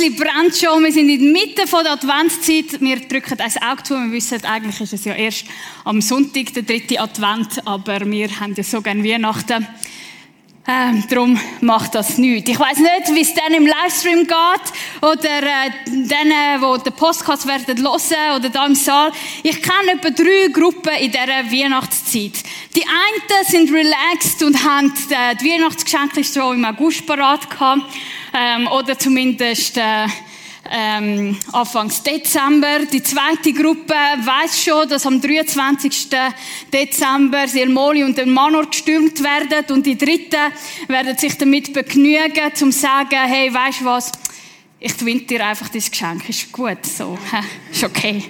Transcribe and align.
Kerzli 0.00 0.10
brennt 0.10 0.56
schon. 0.56 0.82
Wir 0.82 0.92
sind 0.92 1.10
in 1.10 1.20
der 1.20 1.32
Mitte 1.32 1.64
der 1.66 1.92
Adventszeit. 1.92 2.80
Wir 2.80 2.96
drücken 3.00 3.38
ein 3.38 3.62
Auge 3.62 3.82
zu. 3.82 3.94
Wir 3.94 4.12
wissen, 4.12 4.42
eigentlich 4.44 4.80
ist 4.80 4.94
es 4.94 5.04
ja 5.04 5.14
erst 5.14 5.44
am 5.84 6.00
Sonntag, 6.00 6.54
der 6.54 6.62
dritte 6.62 6.98
Advent. 6.98 7.66
Aber 7.66 8.00
wir 8.06 8.40
haben 8.40 8.54
ja 8.54 8.62
so 8.62 8.80
gerne 8.80 9.04
Weihnachten. 9.04 9.66
Ähm, 10.66 11.04
darum 11.10 11.38
macht 11.60 11.94
das 11.94 12.16
nichts. 12.16 12.48
Ich 12.48 12.58
weiß 12.58 12.78
nicht, 12.78 13.14
wie 13.14 13.20
es 13.20 13.34
dann 13.34 13.52
im 13.52 13.66
Livestream 13.66 14.26
geht 14.26 15.02
oder 15.02 15.42
äh, 15.42 15.70
denen, 15.86 16.60
die 16.60 16.84
den 16.84 16.92
Podcast 16.94 17.46
werden 17.46 17.76
hören 17.76 18.36
oder 18.36 18.48
da 18.48 18.66
im 18.66 18.74
Saal. 18.74 19.10
Ich 19.42 19.60
kenne 19.60 19.98
etwa 19.98 20.10
drei 20.10 20.48
Gruppen 20.52 20.92
in 20.98 21.10
dieser 21.10 21.26
Weihnachtszeit. 21.26 22.42
Die 22.74 22.84
einen 22.84 23.44
sind 23.46 23.70
relaxed 23.70 24.42
und 24.44 24.64
haben 24.64 24.92
äh, 25.10 25.34
die 25.36 25.50
Weihnachtsgeschenke 25.50 26.24
schon 26.24 26.56
im 26.56 26.64
August 26.64 27.06
parat 27.06 27.50
gehabt. 27.50 27.82
Ähm, 28.32 28.68
oder 28.68 28.98
zumindest 28.98 29.76
äh, 29.76 30.06
ähm, 30.70 31.36
Anfangs 31.52 32.02
Dezember. 32.02 32.86
Die 32.90 33.02
zweite 33.02 33.52
Gruppe 33.52 33.94
weiß 33.94 34.62
schon, 34.62 34.88
dass 34.88 35.06
am 35.06 35.20
23. 35.20 36.08
Dezember 36.72 37.48
Silmoli 37.48 38.04
und 38.04 38.16
der 38.16 38.26
Manor 38.26 38.66
gestürmt 38.66 39.22
werden 39.22 39.76
und 39.76 39.86
die 39.86 39.98
dritte 39.98 40.38
werden 40.86 41.16
sich 41.16 41.36
damit 41.36 41.72
begnügen, 41.72 42.54
zum 42.54 42.72
sagen, 42.72 43.18
hey, 43.26 43.52
weißt 43.52 43.84
was? 43.84 44.12
Ich 44.78 44.96
gewinne 44.96 45.22
dir 45.22 45.46
einfach 45.46 45.68
das 45.68 45.90
Geschenk. 45.90 46.28
Ist 46.28 46.50
gut, 46.52 46.86
so. 46.86 47.18
Ist 47.70 47.84
okay. 47.84 48.24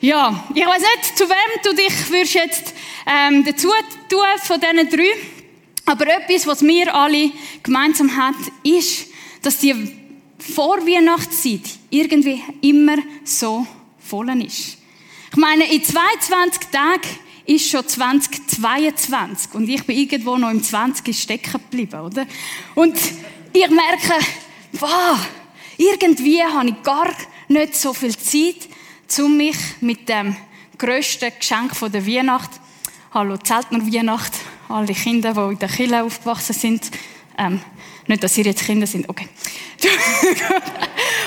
Ja, 0.00 0.48
ich 0.52 0.66
weiß 0.66 0.80
nicht, 0.80 1.16
zu 1.16 1.28
wem 1.28 1.62
du 1.62 1.74
dich 1.74 2.10
würdest 2.10 2.34
jetzt 2.34 2.74
ähm, 3.06 3.44
dazu 3.44 3.68
tun 4.08 4.20
von 4.42 4.58
diesen 4.60 4.90
drei. 4.90 5.41
Aber 5.84 6.06
etwas, 6.06 6.46
was 6.46 6.62
wir 6.62 6.94
alle 6.94 7.30
gemeinsam 7.62 8.16
haben, 8.16 8.36
ist, 8.62 9.06
dass 9.42 9.58
die 9.58 9.74
Vorweihnachtszeit 10.38 11.62
irgendwie 11.90 12.42
immer 12.60 12.96
so 13.24 13.66
voll 13.98 14.28
ist. 14.42 14.78
Ich 15.30 15.36
meine, 15.36 15.72
in 15.72 15.82
22 15.82 16.68
Tagen 16.70 17.08
ist 17.46 17.68
schon 17.68 17.86
2022 17.86 19.54
und 19.54 19.68
ich 19.68 19.84
bin 19.84 19.96
irgendwo 19.96 20.36
noch 20.36 20.50
im 20.50 20.62
20 20.62 21.16
stecken 21.16 21.52
geblieben, 21.52 22.00
oder? 22.00 22.26
Und 22.74 22.96
ich 23.52 23.70
merke, 23.70 24.24
wow, 24.72 25.18
irgendwie 25.76 26.42
habe 26.42 26.68
ich 26.68 26.82
gar 26.82 27.10
nicht 27.48 27.76
so 27.76 27.92
viel 27.92 28.16
Zeit, 28.16 28.68
um 29.18 29.36
mich 29.36 29.56
mit 29.80 30.08
dem 30.08 30.36
grössten 30.78 31.32
Geschenk 31.38 31.72
der 31.80 32.06
Weihnacht, 32.06 32.50
hallo 33.12 33.36
Zeltner 33.36 33.86
Weihnacht, 33.86 34.32
alle 34.68 34.94
Kinder, 34.94 35.32
die 35.34 35.52
in 35.52 35.58
der 35.58 35.68
Kirche 35.68 36.02
aufgewachsen 36.02 36.54
sind, 36.54 36.90
ähm, 37.38 37.60
nicht, 38.06 38.22
dass 38.22 38.36
ihr 38.36 38.44
jetzt 38.44 38.64
Kinder 38.64 38.86
sind, 38.86 39.08
okay. 39.08 39.28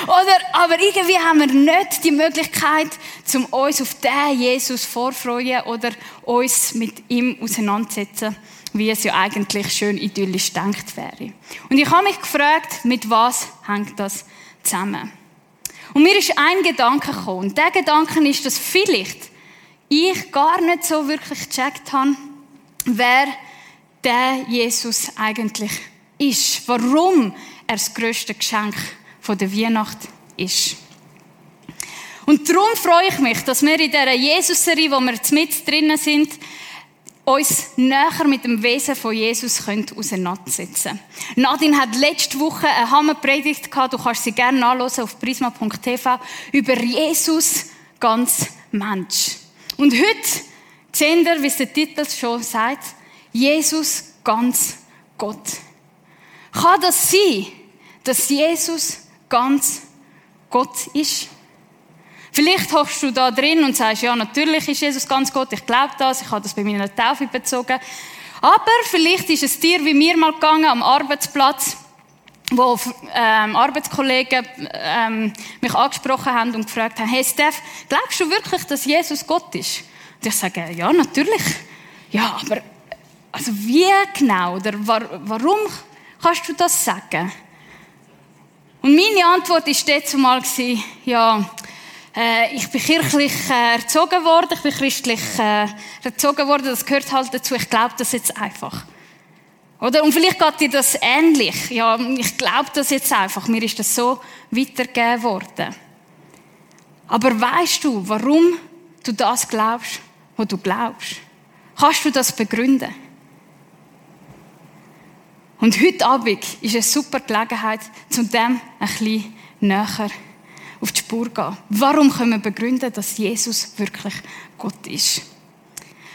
Oder, 0.06 0.36
aber 0.52 0.80
irgendwie 0.80 1.18
haben 1.18 1.40
wir 1.40 1.46
nicht 1.46 2.04
die 2.04 2.10
Möglichkeit, 2.10 2.90
um 3.34 3.44
uns 3.46 3.82
auf 3.82 3.94
den 3.94 4.38
Jesus 4.40 4.84
vorfreuen 4.84 5.62
oder 5.62 5.90
uns 6.22 6.74
mit 6.74 7.02
ihm 7.08 7.36
auseinandersetzen, 7.42 8.36
wie 8.72 8.90
es 8.90 9.02
ja 9.02 9.14
eigentlich 9.14 9.72
schön 9.72 9.98
idyllisch 9.98 10.52
denkt 10.52 10.96
wäre. 10.96 11.32
Und 11.68 11.78
ich 11.78 11.90
habe 11.90 12.04
mich 12.04 12.20
gefragt, 12.20 12.84
mit 12.84 13.10
was 13.10 13.48
hängt 13.66 13.98
das 13.98 14.26
zusammen? 14.62 15.12
Und 15.92 16.02
mir 16.02 16.16
ist 16.16 16.32
ein 16.38 16.62
Gedanke 16.62 17.12
gekommen. 17.12 17.48
Und 17.48 17.58
der 17.58 17.70
Gedanke 17.70 18.20
ist, 18.28 18.46
dass 18.46 18.58
vielleicht 18.58 19.30
ich 19.88 20.30
gar 20.30 20.60
nicht 20.60 20.84
so 20.84 21.08
wirklich 21.08 21.48
gecheckt 21.48 21.92
habe, 21.92 22.16
wer 22.86 23.26
der 24.02 24.44
Jesus 24.48 25.12
eigentlich 25.16 25.72
ist. 26.18 26.66
Warum 26.66 27.34
er 27.66 27.76
das 27.76 27.92
grösste 27.92 28.34
Geschenk 28.34 28.74
der 29.28 29.52
Weihnacht 29.52 29.98
ist. 30.36 30.76
Und 32.26 32.48
darum 32.48 32.68
freue 32.76 33.08
ich 33.08 33.18
mich, 33.18 33.40
dass 33.42 33.62
wir 33.62 33.78
in 33.78 33.90
dieser 33.90 34.12
Jesus-Serie, 34.12 34.90
wo 34.90 35.00
wir 35.00 35.14
jetzt 35.14 35.32
mit 35.32 35.66
drinnen 35.66 35.96
sind, 35.96 36.28
uns 37.24 37.76
näher 37.76 38.24
mit 38.26 38.44
dem 38.44 38.62
Wesen 38.62 38.94
von 38.94 39.12
Jesus 39.12 39.64
können 39.64 39.84
auseinandersetzen 39.96 41.00
Nadine 41.34 41.76
hat 41.76 41.96
letzte 41.96 42.38
Woche 42.38 42.68
eine 42.68 42.88
Hammerpredigt 42.88 43.68
gehabt, 43.68 43.94
du 43.94 43.98
kannst 43.98 44.22
sie 44.22 44.30
gerne 44.30 44.60
nachlesen 44.60 45.02
auf 45.02 45.18
prisma.tv, 45.18 46.20
über 46.52 46.80
Jesus 46.80 47.66
ganz 47.98 48.46
Mensch. 48.70 49.38
Und 49.76 49.92
heute 49.92 50.40
sehen 50.96 51.24
wir, 51.24 51.42
wie 51.42 51.48
es 51.48 51.56
der 51.56 51.72
Titel 51.72 52.08
schon 52.08 52.42
sagt, 52.42 52.84
Jesus 53.32 54.14
ganz 54.24 54.78
Gott. 55.18 55.44
Kann 56.52 56.80
das 56.80 57.10
sein, 57.10 57.46
dass 58.02 58.28
Jesus 58.28 59.00
ganz 59.28 59.82
Gott 60.48 60.86
ist? 60.94 61.28
Vielleicht 62.32 62.72
hoffst 62.72 63.02
du 63.02 63.10
da 63.10 63.30
drin 63.30 63.62
und 63.64 63.76
sagst, 63.76 64.02
ja, 64.02 64.16
natürlich 64.16 64.68
ist 64.68 64.80
Jesus 64.80 65.06
ganz 65.06 65.32
Gott, 65.32 65.52
ich 65.52 65.64
glaube 65.64 65.92
das, 65.98 66.22
ich 66.22 66.30
habe 66.30 66.42
das 66.42 66.54
bei 66.54 66.64
meiner 66.64 66.94
Taufe 66.94 67.26
bezogen. 67.26 67.78
Aber 68.40 68.72
vielleicht 68.84 69.28
ist 69.30 69.42
es 69.42 69.58
dir 69.58 69.84
wie 69.84 69.94
mir 69.94 70.16
mal 70.16 70.32
gegangen 70.32 70.66
am 70.66 70.82
Arbeitsplatz, 70.82 71.76
wo 72.52 72.78
ähm, 73.14 73.56
Arbeitskollegen 73.56 74.46
ähm, 74.72 75.32
mich 75.60 75.74
angesprochen 75.74 76.32
haben 76.32 76.54
und 76.54 76.66
gefragt 76.66 76.98
haben, 77.00 77.08
hey 77.08 77.24
Steph, 77.24 77.60
glaubst 77.88 78.20
du 78.20 78.30
wirklich, 78.30 78.64
dass 78.64 78.84
Jesus 78.84 79.26
Gott 79.26 79.54
ist? 79.54 79.82
Und 80.20 80.26
ich 80.26 80.34
sage, 80.34 80.70
ja, 80.72 80.92
natürlich. 80.92 81.42
Ja, 82.10 82.38
aber 82.44 82.62
also 83.32 83.52
wie 83.52 83.84
genau 84.14 84.56
oder 84.56 84.72
warum 84.78 85.58
Kannst 86.22 86.48
du 86.48 86.54
das 86.54 86.84
sagen? 86.84 87.30
Und 88.82 88.94
meine 88.94 89.26
Antwort 89.26 89.66
war 89.66 89.94
dazu 89.94 90.18
mal, 90.18 90.42
ja, 91.04 91.50
äh, 92.16 92.54
ich 92.54 92.68
bin 92.68 92.80
kirchlich 92.80 93.32
äh, 93.50 93.74
erzogen 93.74 94.24
worden, 94.24 94.48
ich 94.52 94.62
bin 94.62 94.72
christlich 94.72 95.20
äh, 95.38 95.66
erzogen 96.02 96.46
worden, 96.48 96.66
das 96.66 96.84
gehört 96.84 97.12
halt 97.12 97.32
dazu, 97.34 97.54
ich 97.54 97.68
glaube 97.68 97.94
das 97.98 98.12
jetzt 98.12 98.36
einfach. 98.36 98.84
Oder? 99.80 100.02
Und 100.02 100.12
vielleicht 100.12 100.38
geht 100.38 100.60
dir 100.60 100.70
das 100.70 100.96
ähnlich. 101.00 101.70
Ja, 101.70 101.98
ich 101.98 102.36
glaube 102.38 102.70
das 102.72 102.90
jetzt 102.90 103.12
einfach, 103.12 103.46
mir 103.46 103.62
ist 103.62 103.78
das 103.78 103.94
so 103.94 104.20
weitergegeben 104.50 105.22
worden. 105.22 105.74
Aber 107.08 107.40
weißt 107.40 107.84
du, 107.84 108.08
warum 108.08 108.58
du 109.04 109.12
das 109.12 109.46
glaubst, 109.46 110.00
was 110.36 110.48
du 110.48 110.56
glaubst? 110.58 111.16
Kannst 111.78 112.04
du 112.04 112.10
das 112.10 112.34
begründen? 112.34 112.94
Und 115.58 115.80
heute 115.80 116.06
Abend 116.06 116.44
ist 116.60 116.74
eine 116.74 116.82
super 116.82 117.20
Gelegenheit, 117.20 117.80
zu 118.10 118.24
dem 118.24 118.60
ein 118.78 118.88
bisschen 118.88 119.34
näher 119.60 120.10
auf 120.80 120.92
die 120.92 121.00
Spur 121.00 121.26
zu 121.26 121.30
gehen. 121.30 121.56
Warum 121.70 122.10
können 122.10 122.32
wir 122.32 122.38
begründen, 122.38 122.92
dass 122.92 123.16
Jesus 123.16 123.72
wirklich 123.78 124.14
Gott 124.58 124.86
ist? 124.86 125.22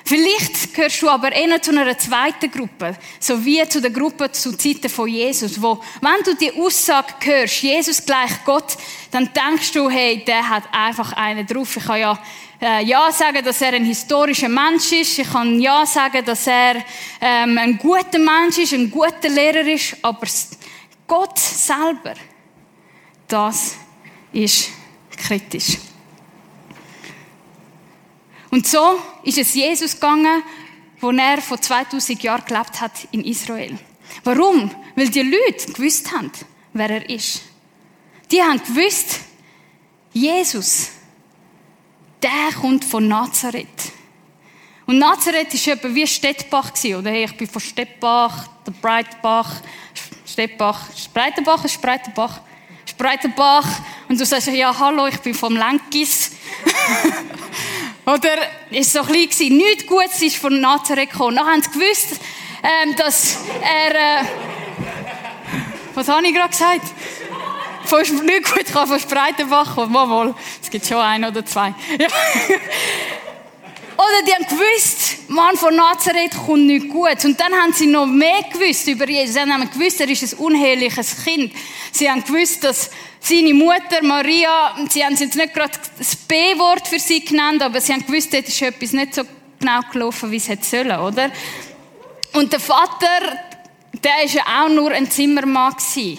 Vielleicht 0.04 0.74
gehörst 0.74 1.02
du 1.02 1.10
aber 1.10 1.32
eher 1.32 1.62
zu 1.62 1.72
einer 1.72 1.98
zweiten 1.98 2.52
Gruppe, 2.52 2.98
so 3.20 3.46
wie 3.46 3.68
zu 3.70 3.82
der 3.82 3.92
Gruppe 3.92 4.32
zu 4.32 4.58
Zeiten 4.58 4.90
von 4.90 5.08
Jesus, 5.08 5.62
wo, 5.62 5.82
wenn 6.02 6.24
du 6.26 6.36
die 6.36 6.52
Aussage 6.52 7.14
hörst, 7.22 7.62
Jesus 7.62 8.06
gleich 8.06 8.44
Gott, 8.44 8.78
dann 9.12 9.30
denkst 9.34 9.72
du, 9.72 9.90
hey, 9.90 10.24
der 10.26 10.50
hat 10.50 10.64
einfach 10.74 11.14
einen 11.14 11.46
drauf. 11.46 11.78
Ich 11.78 11.86
kann 11.86 12.00
ja 12.00 12.20
äh, 12.62 12.84
ja 12.84 13.12
sagen, 13.12 13.44
dass 13.44 13.62
er 13.62 13.74
ein 13.74 13.86
historischer 13.86 14.50
Mensch 14.50 14.92
ist. 14.92 15.18
Ich 15.18 15.32
kann 15.32 15.60
ja 15.60 15.86
sagen, 15.86 16.24
dass 16.24 16.46
er 16.46 16.76
ähm, 17.20 17.58
ein 17.58 17.78
guter 17.78 18.20
Mensch 18.20 18.60
ist, 18.60 18.74
ein 18.74 18.92
guter 18.92 19.30
Lehrer 19.30 19.66
ist. 19.68 19.98
Aber 20.02 20.28
Gott 21.08 21.40
selber, 21.40 22.14
das 23.28 23.76
ist 24.32 24.70
kritisch. 25.18 25.78
Und 28.52 28.68
so 28.68 29.00
ist 29.24 29.38
es 29.38 29.54
Jesus 29.54 29.94
gegangen, 29.94 30.44
wo 31.00 31.10
er 31.12 31.42
vor 31.42 31.60
2000 31.60 32.22
Jahren 32.22 32.46
gelebt 32.46 32.80
hat 32.80 33.08
in 33.12 33.24
Israel. 33.24 33.78
Warum? 34.24 34.70
Weil 34.96 35.10
die 35.10 35.22
Leute 35.22 35.72
gewusst 35.72 36.12
haben, 36.12 36.32
wer 36.74 36.90
er 36.90 37.10
ist. 37.10 37.42
Die 38.30 38.42
haben 38.42 38.62
gewusst, 38.62 39.22
Jesus, 40.14 40.90
der 42.22 42.60
kommt 42.60 42.86
von 42.86 43.08
Nazareth. 43.08 43.92
Und 44.86 45.00
Nazareth 45.00 45.54
war 45.54 45.74
etwa 45.74 45.96
wie 45.96 46.08
Stettbach, 46.08 46.72
oder? 46.84 47.10
Hey, 47.10 47.26
ich 47.26 47.38
bin 47.38 47.48
von 47.48 47.62
Stettbach, 47.62 48.48
der 48.66 48.72
Breitbach, 48.72 49.62
Stettbach, 50.26 50.82
Spreitenbach, 50.98 51.66
ist 51.66 51.74
Spreitenbach, 51.74 52.42
Spreitenbach. 52.86 53.68
Und 54.10 54.20
du 54.20 54.26
sagst, 54.26 54.48
ja, 54.48 54.78
hallo, 54.78 55.08
ich 55.08 55.20
bin 55.20 55.34
vom 55.34 55.56
Lenkis. 55.56 56.32
oder? 58.06 58.38
Ist 58.70 58.94
so 58.94 59.02
klein 59.04 59.30
gewesen. 59.30 59.58
Nichts 59.58 59.86
Gutes 59.86 60.22
ist 60.22 60.38
von 60.38 60.60
Nazareth 60.60 61.12
gekommen. 61.12 61.38
Dann 61.38 61.48
haben 61.48 61.62
sie 61.62 61.72
gewusst, 61.72 62.20
ähm, 62.64 62.96
dass 62.96 63.38
er, 63.62 63.96
äh, 63.96 64.26
was 65.96 66.08
habe 66.08 66.26
ich 66.26 66.34
gerade 66.34 66.50
gesagt? 66.50 66.86
Nicht 68.24 68.54
gut 68.54 68.66
kann 68.72 68.88
von 68.88 69.00
Spreitenbach 69.00 69.76
kommen. 69.76 69.92
Mal. 69.92 70.36
Es 70.62 70.70
gibt 70.70 70.86
schon 70.86 70.98
ein 70.98 71.24
oder 71.24 71.46
zwei. 71.46 71.74
Ja. 72.00 72.08
Oder 73.98 74.26
die 74.26 74.34
haben 74.34 74.46
gewusst, 74.46 75.30
Mann 75.30 75.56
von 75.56 75.76
Nazareth 75.76 76.36
kommt 76.46 76.66
nicht 76.66 76.90
gut. 76.90 77.24
Und 77.24 77.40
dann 77.40 77.54
haben 77.54 77.72
sie 77.72 77.86
noch 77.86 78.08
mehr 78.08 78.42
gewusst 78.52 78.88
über 78.88 79.08
Jesus. 79.08 79.36
Sie 79.36 79.40
haben 79.40 79.70
gewusst, 79.70 80.02
er 80.02 80.10
ist 80.10 80.34
ein 80.34 80.40
unheiliges 80.40 81.24
Kind. 81.24 81.54
Sie 81.92 82.10
haben 82.10 82.24
gewusst, 82.24 82.64
dass 82.64 82.90
seine 83.20 83.54
Mutter 83.54 84.02
Maria, 84.02 84.76
sie 84.90 85.06
haben 85.06 85.16
jetzt 85.16 85.36
nicht 85.36 85.54
gerade 85.54 85.78
das 86.00 86.16
B-Wort 86.16 86.88
für 86.88 87.00
sie 87.00 87.24
genannt, 87.24 87.62
aber 87.62 87.80
sie 87.80 87.94
haben 87.94 88.04
gewusst, 88.06 88.34
dort 88.34 88.48
ist 88.48 88.62
etwas 88.62 88.94
nicht 88.94 89.14
so 89.14 89.22
genau 89.60 89.82
gelaufen, 89.92 90.32
wie 90.32 90.38
es 90.38 90.50
hätte 90.50 90.66
sollen, 90.66 91.00
oder? 91.00 91.30
Und 92.34 92.52
der 92.52 92.60
Vater, 92.60 93.38
der 94.04 94.24
ist 94.24 94.34
ja 94.34 94.44
auch 94.64 94.70
nur 94.70 94.92
ein 94.92 95.12
Zimmermann 95.12 95.74
gewesen. 95.74 96.18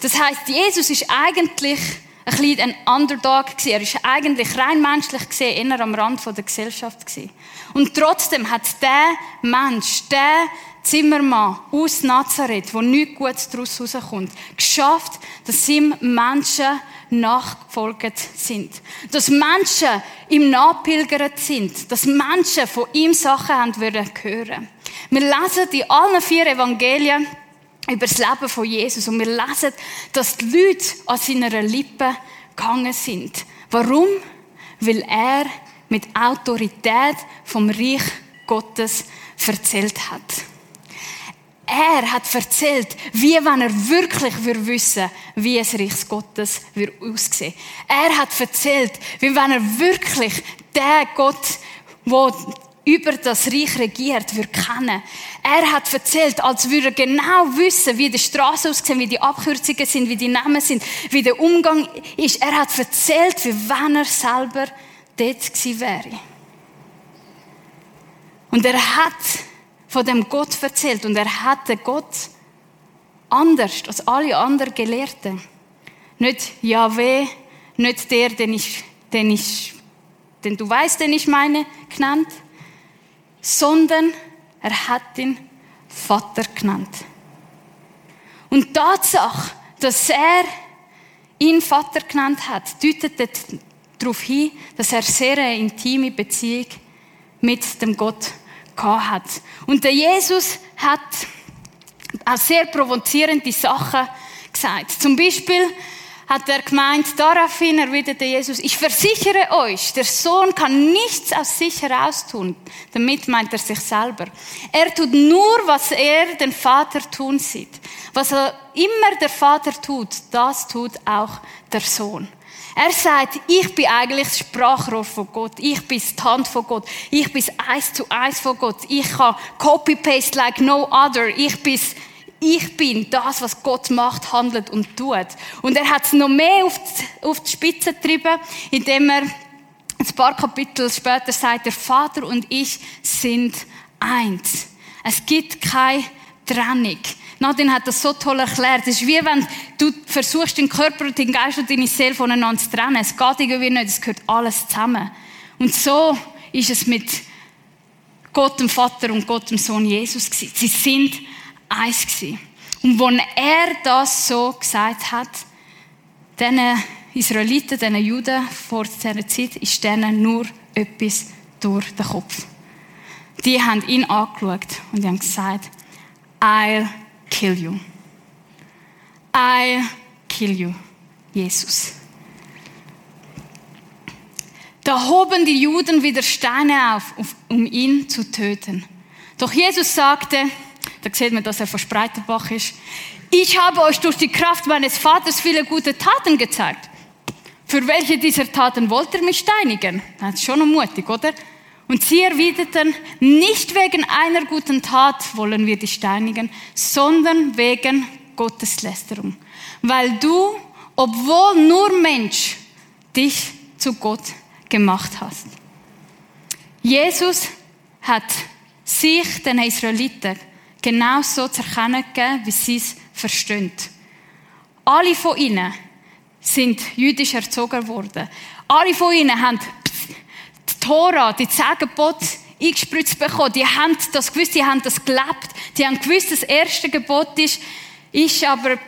Das 0.00 0.18
heißt, 0.18 0.48
Jesus 0.48 0.90
ist 0.90 1.06
eigentlich 1.08 1.80
ein 2.26 2.36
bisschen 2.36 2.60
ein 2.60 2.74
Underdog 2.86 3.56
gewesen. 3.56 3.70
Er 3.70 3.80
ist 3.80 3.98
eigentlich 4.02 4.58
rein 4.58 4.82
menschlich 4.82 5.28
gesehen 5.28 5.70
eher 5.70 5.80
am 5.80 5.94
Rand 5.94 6.24
der 6.26 6.44
Gesellschaft 6.44 7.06
gewesen. 7.06 7.30
Und 7.72 7.94
trotzdem 7.94 8.50
hat 8.50 8.62
der 8.82 9.14
Mensch, 9.42 10.08
der 10.10 10.46
Zimmermann 10.82 11.58
aus 11.70 12.02
Nazareth, 12.02 12.72
wo 12.74 12.80
nichts 12.80 13.16
Gutes 13.16 13.48
daraus 13.48 13.80
rauskommt, 13.80 14.32
geschafft, 14.56 15.20
dass 15.44 15.68
ihm 15.68 15.94
Menschen 16.00 16.80
nachgefolgt 17.10 18.18
sind. 18.36 18.82
Dass 19.10 19.28
Menschen 19.28 20.02
ihm 20.28 20.50
nachpilgert 20.50 21.38
sind. 21.38 21.90
Dass 21.90 22.06
Menschen 22.06 22.66
von 22.66 22.86
ihm 22.92 23.14
Sachen 23.14 23.54
haben 23.54 23.74
hören. 23.80 24.68
Wir 25.10 25.20
lesen 25.20 25.68
in 25.70 25.90
allen 25.90 26.20
vier 26.20 26.46
Evangelien, 26.46 27.26
über 27.88 28.06
das 28.06 28.18
Leben 28.18 28.48
von 28.48 28.64
Jesus. 28.64 29.08
Und 29.08 29.18
wir 29.18 29.26
lesen, 29.26 29.72
dass 30.12 30.36
die 30.36 30.46
Leute 30.46 30.86
an 31.06 31.18
seiner 31.18 31.62
Lippe 31.62 32.16
gegangen 32.54 32.92
sind. 32.92 33.44
Warum? 33.70 34.08
Weil 34.80 35.02
er 35.02 35.46
mit 35.88 36.04
Autorität 36.14 37.16
vom 37.44 37.70
Reich 37.70 38.02
Gottes 38.46 39.04
erzählt 39.46 40.10
hat. 40.10 40.44
Er 41.66 42.12
hat 42.12 42.32
erzählt, 42.32 42.96
wie 43.12 43.34
wenn 43.34 43.60
er 43.60 43.88
wirklich 43.88 44.44
wir 44.44 44.66
wissen, 44.66 45.10
wie 45.34 45.58
es 45.58 45.74
Reich 45.74 46.08
Gottes 46.08 46.60
wir 46.74 46.92
aussehen. 47.00 47.54
Er 47.88 48.16
hat 48.16 48.40
erzählt, 48.40 48.92
wie 49.18 49.34
wenn 49.34 49.50
er 49.50 49.78
wirklich 49.78 50.44
der 50.74 51.08
Gott, 51.16 51.58
wo 52.04 52.32
über 52.86 53.12
das 53.12 53.48
Reich 53.48 53.78
regiert, 53.80 54.34
wir 54.36 54.46
kennen. 54.46 55.02
Er 55.42 55.72
hat 55.72 55.92
erzählt, 55.92 56.42
als 56.42 56.70
würde 56.70 56.86
er 56.86 56.92
genau 56.92 57.56
wissen, 57.56 57.98
wie 57.98 58.08
die 58.08 58.18
Straße 58.18 58.70
aussieht, 58.70 58.96
wie 58.96 59.08
die 59.08 59.20
Abkürzungen 59.20 59.84
sind, 59.84 60.08
wie 60.08 60.16
die 60.16 60.28
Namen 60.28 60.60
sind, 60.60 60.84
wie 61.10 61.22
der 61.22 61.38
Umgang 61.38 61.88
ist. 62.16 62.40
Er 62.40 62.52
hat 62.56 62.78
erzählt, 62.78 63.44
wie 63.44 63.68
wenn 63.68 63.96
er 63.96 64.04
selber 64.04 64.66
dort 65.16 65.52
gewesen 65.52 65.80
wäre. 65.80 66.20
Und 68.52 68.64
er 68.64 68.96
hat 68.96 69.12
von 69.88 70.06
dem 70.06 70.28
Gott 70.28 70.62
erzählt 70.62 71.04
und 71.04 71.16
er 71.16 71.42
hat 71.42 71.68
den 71.68 71.80
Gott 71.82 72.14
anders 73.28 73.82
als 73.88 74.06
alle 74.06 74.36
anderen 74.36 74.74
Gelehrten. 74.74 75.40
Nicht 76.20 76.52
Yahweh, 76.62 77.26
nicht 77.76 78.08
der, 78.12 78.28
den 78.28 78.54
ich, 78.54 78.84
den 79.12 79.32
ich, 79.32 79.74
den 80.44 80.56
du 80.56 80.68
weißt, 80.68 81.00
den 81.00 81.12
ich 81.12 81.26
meine, 81.26 81.66
genannt, 81.88 82.28
sondern 83.46 84.12
er 84.60 84.88
hat 84.88 85.16
ihn 85.18 85.38
Vater 85.88 86.42
genannt. 86.52 87.04
Und 88.50 88.66
die 88.66 88.72
Tatsache, 88.72 89.52
dass 89.78 90.10
er 90.10 90.44
ihn 91.38 91.60
Vater 91.60 92.00
genannt 92.00 92.48
hat, 92.48 92.82
deutet 92.82 93.12
darauf 94.00 94.20
hin, 94.22 94.50
dass 94.76 94.92
er 94.92 95.02
sehr 95.02 95.38
eine 95.38 95.58
intime 95.58 96.10
Beziehung 96.10 96.66
mit 97.40 97.80
dem 97.80 97.96
Gott 97.96 98.32
hat. 98.76 99.40
Und 99.66 99.84
der 99.84 99.94
Jesus 99.94 100.58
hat 100.76 101.00
auch 102.24 102.36
sehr 102.36 102.66
provozierende 102.66 103.52
Sachen 103.52 104.08
gesagt. 104.52 104.90
Zum 104.90 105.14
Beispiel, 105.14 105.70
hat 106.26 106.48
er 106.48 106.62
gemeint, 106.62 107.06
daraufhin 107.16 107.78
erwiderte 107.78 108.24
Jesus, 108.24 108.58
ich 108.58 108.76
versichere 108.76 109.50
euch, 109.50 109.92
der 109.92 110.04
Sohn 110.04 110.54
kann 110.54 110.92
nichts 110.92 111.32
aus 111.32 111.56
sich 111.56 111.80
heraustun. 111.80 112.56
Damit 112.92 113.28
meint 113.28 113.52
er 113.52 113.60
sich 113.60 113.78
selber. 113.78 114.26
Er 114.72 114.92
tut 114.92 115.12
nur, 115.12 115.60
was 115.66 115.92
er 115.92 116.34
den 116.34 116.52
Vater 116.52 117.00
tun 117.10 117.38
sieht. 117.38 117.80
Was 118.12 118.32
er 118.32 118.54
immer 118.74 119.16
der 119.20 119.28
Vater 119.28 119.72
tut, 119.80 120.08
das 120.32 120.66
tut 120.66 120.92
auch 121.04 121.40
der 121.72 121.80
Sohn. 121.80 122.28
Er 122.74 122.92
sagt, 122.92 123.40
ich 123.46 123.74
bin 123.74 123.86
eigentlich 123.86 124.28
das 124.28 124.38
Sprachrohr 124.40 125.04
von 125.04 125.28
Gott. 125.32 125.52
Ich 125.58 125.88
bin 125.88 125.98
die 125.98 126.22
Hand 126.22 126.46
von 126.46 126.66
Gott. 126.66 126.86
Ich 127.10 127.32
bin 127.32 127.42
eins 127.68 127.92
zu 127.94 128.04
eins 128.10 128.40
von 128.40 128.58
Gott. 128.58 128.76
Ich 128.88 129.10
kann 129.12 129.34
copy-paste 129.58 130.36
like 130.36 130.60
no 130.60 130.86
other. 130.90 131.28
Ich 131.28 131.62
bin 131.62 131.80
ich 132.40 132.76
bin 132.76 133.08
das, 133.10 133.40
was 133.40 133.62
Gott 133.62 133.90
macht, 133.90 134.32
handelt 134.32 134.70
und 134.70 134.96
tut. 134.96 135.26
Und 135.62 135.76
er 135.76 135.88
hat 135.88 136.04
es 136.04 136.12
noch 136.12 136.28
mehr 136.28 136.64
auf 136.64 136.78
die, 136.78 137.26
auf 137.26 137.40
die 137.40 137.50
Spitze 137.50 137.94
getrieben, 137.94 138.38
indem 138.70 139.08
er 139.10 139.22
ein 139.98 140.14
paar 140.14 140.36
Kapitel 140.36 140.90
später 140.90 141.32
sagt, 141.32 141.66
der 141.66 141.72
Vater 141.72 142.26
und 142.26 142.46
ich 142.50 142.78
sind 143.02 143.56
eins. 143.98 144.68
Es 145.02 145.24
gibt 145.24 145.62
keine 145.62 146.04
Trennung. 146.44 146.98
Nadine 147.38 147.72
hat 147.72 147.86
das 147.86 148.00
so 148.00 148.12
toll 148.12 148.40
erklärt. 148.40 148.82
Es 148.86 149.00
ist 149.00 149.06
wie 149.06 149.20
wenn 149.22 149.46
du 149.78 149.92
versuchst, 150.06 150.56
den 150.58 150.68
Körper 150.68 151.04
und 151.06 151.18
den 151.18 151.32
Geist 151.32 151.58
und 151.58 151.68
deine 151.68 151.86
Seele 151.86 152.14
voneinander 152.14 152.62
zu 152.62 152.70
trennen. 152.70 152.96
Es 153.00 153.16
geht 153.16 153.40
irgendwie 153.40 153.70
nicht, 153.70 153.86
es 153.86 154.00
gehört 154.00 154.22
alles 154.26 154.66
zusammen. 154.66 155.10
Und 155.58 155.74
so 155.74 156.16
ist 156.52 156.70
es 156.70 156.86
mit 156.86 157.08
Gott 158.32 158.60
dem 158.60 158.68
Vater 158.68 159.12
und 159.12 159.26
Gott 159.26 159.50
dem 159.50 159.58
Sohn 159.58 159.86
Jesus. 159.86 160.30
Sie 160.30 160.66
sind 160.66 161.14
eins 161.68 162.06
gewesen. 162.06 162.38
Und 162.82 163.00
als 163.00 163.20
er 163.36 163.76
das 163.82 164.28
so 164.28 164.52
gesagt 164.52 165.10
hat, 165.12 165.28
diesen 166.38 166.82
Israeliten, 167.14 167.78
diesen 167.78 167.96
Juden 167.96 168.48
vor 168.48 168.84
dieser 168.84 169.26
Zeit, 169.26 169.56
ist 169.56 169.82
denen 169.82 170.22
nur 170.22 170.46
etwas 170.74 171.26
durch 171.60 171.94
den 171.94 172.06
Kopf. 172.06 172.46
Die 173.44 173.62
haben 173.62 173.86
ihn 173.88 174.04
angeschaut 174.04 174.82
und 174.92 175.04
haben 175.04 175.18
gesagt, 175.18 175.70
I'll 176.40 176.86
kill 177.30 177.58
you. 177.58 177.78
I'll 179.32 179.82
kill 180.28 180.52
you, 180.52 180.74
Jesus. 181.32 181.92
Da 184.84 185.08
hoben 185.08 185.44
die 185.44 185.60
Juden 185.62 186.02
wieder 186.02 186.22
Steine 186.22 186.94
auf, 186.94 187.34
um 187.48 187.66
ihn 187.66 188.08
zu 188.08 188.30
töten. 188.30 188.84
Doch 189.36 189.52
Jesus 189.52 189.94
sagte, 189.94 190.44
da 191.02 191.10
sieht 191.12 191.32
man, 191.32 191.42
dass 191.42 191.60
er 191.60 191.66
von 191.66 191.78
Spreiterbach 191.78 192.50
ist. 192.50 192.74
Ich 193.30 193.58
habe 193.58 193.82
euch 193.82 193.98
durch 194.00 194.16
die 194.16 194.28
Kraft 194.28 194.66
meines 194.66 194.98
Vaters 194.98 195.40
viele 195.40 195.64
gute 195.64 195.96
Taten 195.96 196.38
gezeigt. 196.38 196.88
Für 197.66 197.86
welche 197.86 198.18
dieser 198.18 198.50
Taten 198.50 198.88
wollt 198.90 199.12
ihr 199.14 199.22
mich 199.22 199.40
steinigen? 199.40 200.00
Das 200.20 200.34
ist 200.34 200.44
schon 200.44 200.70
mutig, 200.70 201.08
oder? 201.08 201.32
Und 201.88 202.02
sie 202.02 202.22
erwiderten, 202.22 202.94
nicht 203.20 203.74
wegen 203.74 204.04
einer 204.04 204.44
guten 204.46 204.82
Tat 204.82 205.36
wollen 205.36 205.66
wir 205.66 205.76
dich 205.76 205.94
steinigen, 205.94 206.50
sondern 206.74 207.56
wegen 207.56 208.06
Gotteslästerung. 208.34 209.36
Weil 209.82 210.18
du, 210.18 210.56
obwohl 210.96 211.62
nur 211.66 212.00
Mensch, 212.00 212.56
dich 213.14 213.52
zu 213.78 213.94
Gott 213.94 214.22
gemacht 214.68 215.12
hast. 215.20 215.46
Jesus 216.82 217.48
hat 218.02 218.24
sich 218.84 219.42
den 219.42 219.58
Israeliten 219.58 220.38
genau 220.86 221.20
so 221.20 221.48
zu 221.48 221.62
erkennen 221.62 222.04
gegeben, 222.14 222.42
wie 222.44 222.52
sie 222.52 222.76
es 222.76 222.94
verstehen. 223.12 223.72
Alle 224.84 225.16
von 225.16 225.36
ihnen 225.36 225.74
sind 226.40 226.80
jüdisch 226.96 227.34
erzogen 227.34 227.88
worden. 227.88 228.28
Alle 228.68 228.94
von 228.94 229.12
ihnen 229.12 229.42
haben 229.42 229.58
die 229.58 230.86
Tora, 230.86 231.32
die 231.32 231.48
zehn 231.48 231.76
Gebote 231.80 232.24
eingespritzt 232.62 233.18
bekommen. 233.18 233.52
Die 233.52 233.66
haben 233.66 233.98
das 234.12 234.32
gewusst, 234.32 234.54
die 234.54 234.64
haben 234.64 234.80
das 234.80 235.04
gelebt. 235.04 235.48
Die 235.76 235.84
haben 235.84 235.98
gewusst, 235.98 236.30
das 236.30 236.44
erste 236.44 236.88
Gebot 236.88 237.36
ist, 237.36 237.60
ich 238.12 238.46
aber 238.46 238.78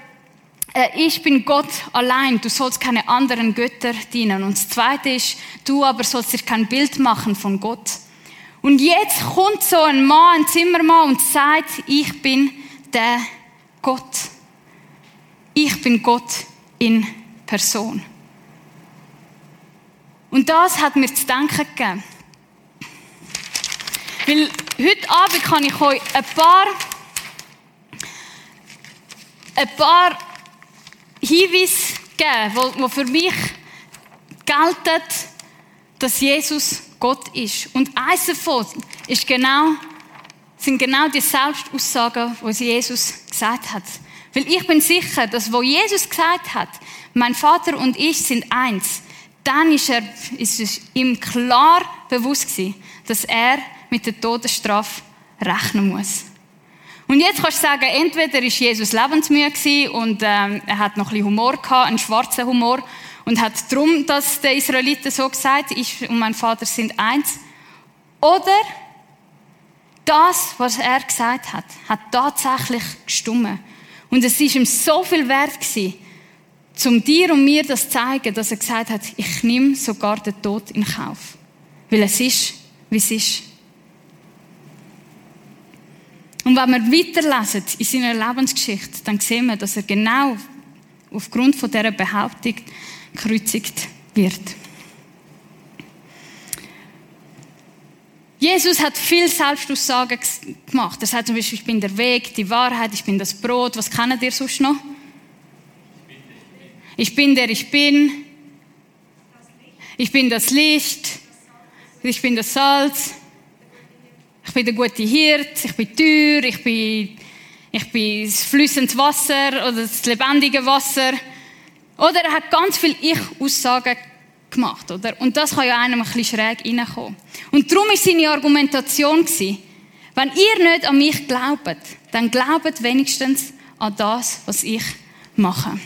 äh, 0.75 0.91
ich 0.95 1.21
bin 1.21 1.45
Gott 1.45 1.69
allein, 1.93 2.41
du 2.41 2.49
sollst 2.49 2.81
keine 2.81 3.09
anderen 3.09 3.57
Götter 3.57 3.93
dienen. 4.13 4.45
Und 4.45 4.53
das 4.53 4.69
zweite 4.69 5.09
ist, 5.09 5.37
du 5.65 5.85
aber 5.85 6.05
sollst 6.05 6.33
dir 6.33 6.39
kein 6.39 6.69
Bild 6.69 7.01
machen 7.01 7.35
von 7.35 7.59
Gott. 7.59 7.91
Und 8.63 8.81
jetzt 8.81 9.25
kommt 9.35 9.63
so 9.63 9.81
ein 9.83 10.05
Mann, 10.05 10.41
ein 10.41 10.49
Zimmermann 10.49 11.11
und 11.11 11.21
sagt, 11.21 11.83
ich 11.87 12.21
bin 12.23 12.51
der 12.93 13.21
Gott. 13.83 14.19
Ich 15.55 15.81
bin 15.81 16.03
Gott 16.03 16.47
in 16.79 17.07
Person. 17.47 18.05
Und 20.31 20.49
das 20.49 20.81
hat 20.81 20.97
mir 20.97 21.13
zu 21.13 21.25
denken 21.27 21.67
gegeben. 21.75 22.03
Weil 24.27 24.51
heute 24.79 25.11
Abend 25.11 25.43
kann 25.43 25.65
ich 25.65 25.81
euch 25.81 26.03
ein 26.15 26.25
paar, 26.25 26.67
ein 29.57 29.77
paar 29.77 30.19
Hinweise 31.21 31.95
geben, 32.17 32.73
die 32.77 32.89
für 32.91 33.05
mich 33.05 33.35
gelten, 34.45 35.03
dass 35.99 36.21
Jesus 36.21 36.83
Gott 36.99 37.29
ist. 37.37 37.75
Und 37.75 37.91
eins 37.95 38.27
davon 38.27 38.67
ist 39.07 39.27
genau, 39.27 39.73
sind 40.57 40.79
genau 40.79 41.09
die 41.09 41.21
Selbstaussagen, 41.21 42.37
die 42.43 42.65
Jesus 42.65 43.15
gesagt 43.29 43.73
hat. 43.73 43.85
Weil 44.35 44.47
ich 44.49 44.67
bin 44.67 44.81
sicher, 44.81 45.27
dass 45.27 45.53
wo 45.53 45.63
Jesus 45.63 46.09
gesagt 46.09 46.55
hat, 46.55 46.69
mein 47.15 47.35
Vater 47.35 47.77
und 47.79 47.99
ich 47.99 48.19
sind 48.19 48.45
eins, 48.51 49.03
dann 49.45 49.73
ist, 49.73 49.89
er, 49.89 50.03
ist 50.37 50.61
es 50.61 50.81
ihm 50.95 51.19
klar 51.19 51.83
bewusst 52.09 52.49
gewesen, 52.49 52.75
dass 53.07 53.25
er 53.25 53.59
mit 53.91 54.05
der 54.05 54.21
Todesstrafe 54.21 55.03
rechnen 55.41 55.89
muss. 55.89 56.25
Und 57.07 57.21
jetzt 57.21 57.41
kannst 57.43 57.63
du 57.63 57.67
sagen, 57.67 57.85
entweder 57.85 58.43
ist 58.43 58.59
Jesus 58.59 58.93
lebensmüde 58.93 59.91
und 59.93 60.23
ähm, 60.23 60.61
er 60.67 60.79
hat 60.79 60.99
noch 60.99 61.07
ein 61.07 61.13
bisschen 61.13 61.27
Humor 61.27 61.53
gehabt, 61.53 61.89
einen 61.89 61.99
schwarzen 61.99 62.45
Humor, 62.45 62.83
und 63.29 63.39
hat 63.43 63.71
darum, 63.71 64.07
dass 64.07 64.41
der 64.41 64.57
Israeliten 64.57 65.11
so 65.11 65.29
gesagt, 65.29 65.73
ich 65.73 66.09
und 66.09 66.19
mein 66.19 66.33
Vater 66.33 66.65
sind 66.65 66.99
eins. 66.99 67.39
Oder 68.23 68.57
das, 70.07 70.55
was 70.57 70.79
er 70.79 71.01
gesagt 71.01 71.53
hat, 71.53 71.67
hat 71.87 72.01
tatsächlich 72.11 72.83
gestummen. 73.05 73.59
Und 74.09 74.25
es 74.25 74.41
ist 74.41 74.55
ihm 74.55 74.65
so 74.65 75.05
viel 75.05 75.29
wert 75.29 75.61
gewesen, 75.61 75.93
zum 76.73 77.05
dir 77.05 77.31
und 77.35 77.45
mir 77.45 77.65
das 77.65 77.83
zu 77.83 77.91
zeigen, 77.91 78.33
dass 78.33 78.51
er 78.51 78.57
gesagt 78.57 78.89
hat, 78.89 79.03
ich 79.19 79.43
nehme 79.43 79.77
sogar 79.77 80.17
den 80.21 80.41
Tod 80.41 80.71
in 80.71 80.87
Kauf. 80.87 81.37
Weil 81.91 82.05
es 82.05 82.19
ist, 82.21 82.55
wie 82.89 82.97
es 82.97 83.11
ist. 83.11 83.43
Und 86.45 86.57
wenn 86.57 86.71
wir 86.71 86.81
weiterlesen 86.81 87.63
in 87.77 87.85
seiner 87.85 88.15
Lebensgeschichte, 88.15 89.01
dann 89.05 89.21
sehen 89.21 89.45
wir, 89.49 89.57
dass 89.57 89.77
er 89.77 89.83
genau 89.83 90.35
aufgrund 91.13 91.57
von 91.57 91.71
dieser 91.71 91.91
Behauptung 91.91 92.55
gekreuzigt 93.13 93.89
wird. 94.15 94.41
Jesus 98.41 98.81
hat 98.81 98.97
viel 98.97 99.29
Selbstaussagen 99.29 100.19
gemacht. 100.71 101.01
Er 101.01 101.07
sagt 101.09 101.27
zum 101.27 101.35
Beispiel, 101.37 101.59
ich 101.59 101.65
bin 101.65 101.81
der 101.81 101.97
Weg, 101.97 102.35
die 102.35 102.49
Wahrheit, 102.49 102.95
ich 102.95 103.03
bin 103.03 103.19
das 103.19 103.35
Brot. 103.35 103.77
Was 103.77 103.91
kennt 103.91 104.23
ihr 104.23 104.31
sonst 104.31 104.61
noch? 104.61 104.77
Ich 106.97 107.15
bin 107.15 107.35
der 107.35 107.51
ich 107.51 107.71
bin. 107.71 108.25
Ich 109.97 110.13
bin 110.13 110.31
das 110.31 110.51
Licht. 110.51 111.09
Ich 112.03 112.23
bin 112.23 112.37
das 112.37 112.53
Salz. 112.53 113.15
Ich 114.47 114.53
bin 114.53 114.65
der 114.65 114.75
gute 114.75 115.03
Hirt. 115.03 115.65
Ich 115.65 115.75
bin 115.75 115.97
Tür. 115.97 116.45
Ich 116.45 116.63
bin, 116.63 117.19
ich 117.73 117.91
bin 117.91 118.25
das 118.25 118.45
flüssende 118.45 118.97
Wasser 118.97 119.49
oder 119.69 119.83
das 119.83 120.07
lebendige 120.07 120.65
Wasser. 120.65 121.13
Oder 121.99 122.25
er 122.25 122.33
hat 122.33 122.51
ganz 122.51 122.79
viele 122.79 122.95
Ich-Aussagen 123.01 123.97
gemacht, 124.51 124.91
oder? 124.91 125.21
Und 125.21 125.37
das 125.37 125.55
kann 125.55 125.67
ja 125.67 125.81
einem 125.81 126.01
ein 126.01 126.07
bisschen 126.07 126.39
schräg 126.39 126.65
reinkommen. 126.65 127.17
Und 127.51 127.71
darum 127.71 127.89
war 127.89 127.97
seine 127.97 128.31
Argumentation, 128.31 129.27
wenn 130.15 130.31
ihr 130.31 130.71
nicht 130.71 130.89
an 130.89 130.97
mich 130.97 131.29
glaubt, 131.29 131.77
dann 132.13 132.31
glaubt 132.31 132.83
wenigstens 132.83 133.53
an 133.79 133.95
das, 133.97 134.41
was 134.47 134.63
ich 134.63 134.83
mache. 135.37 135.79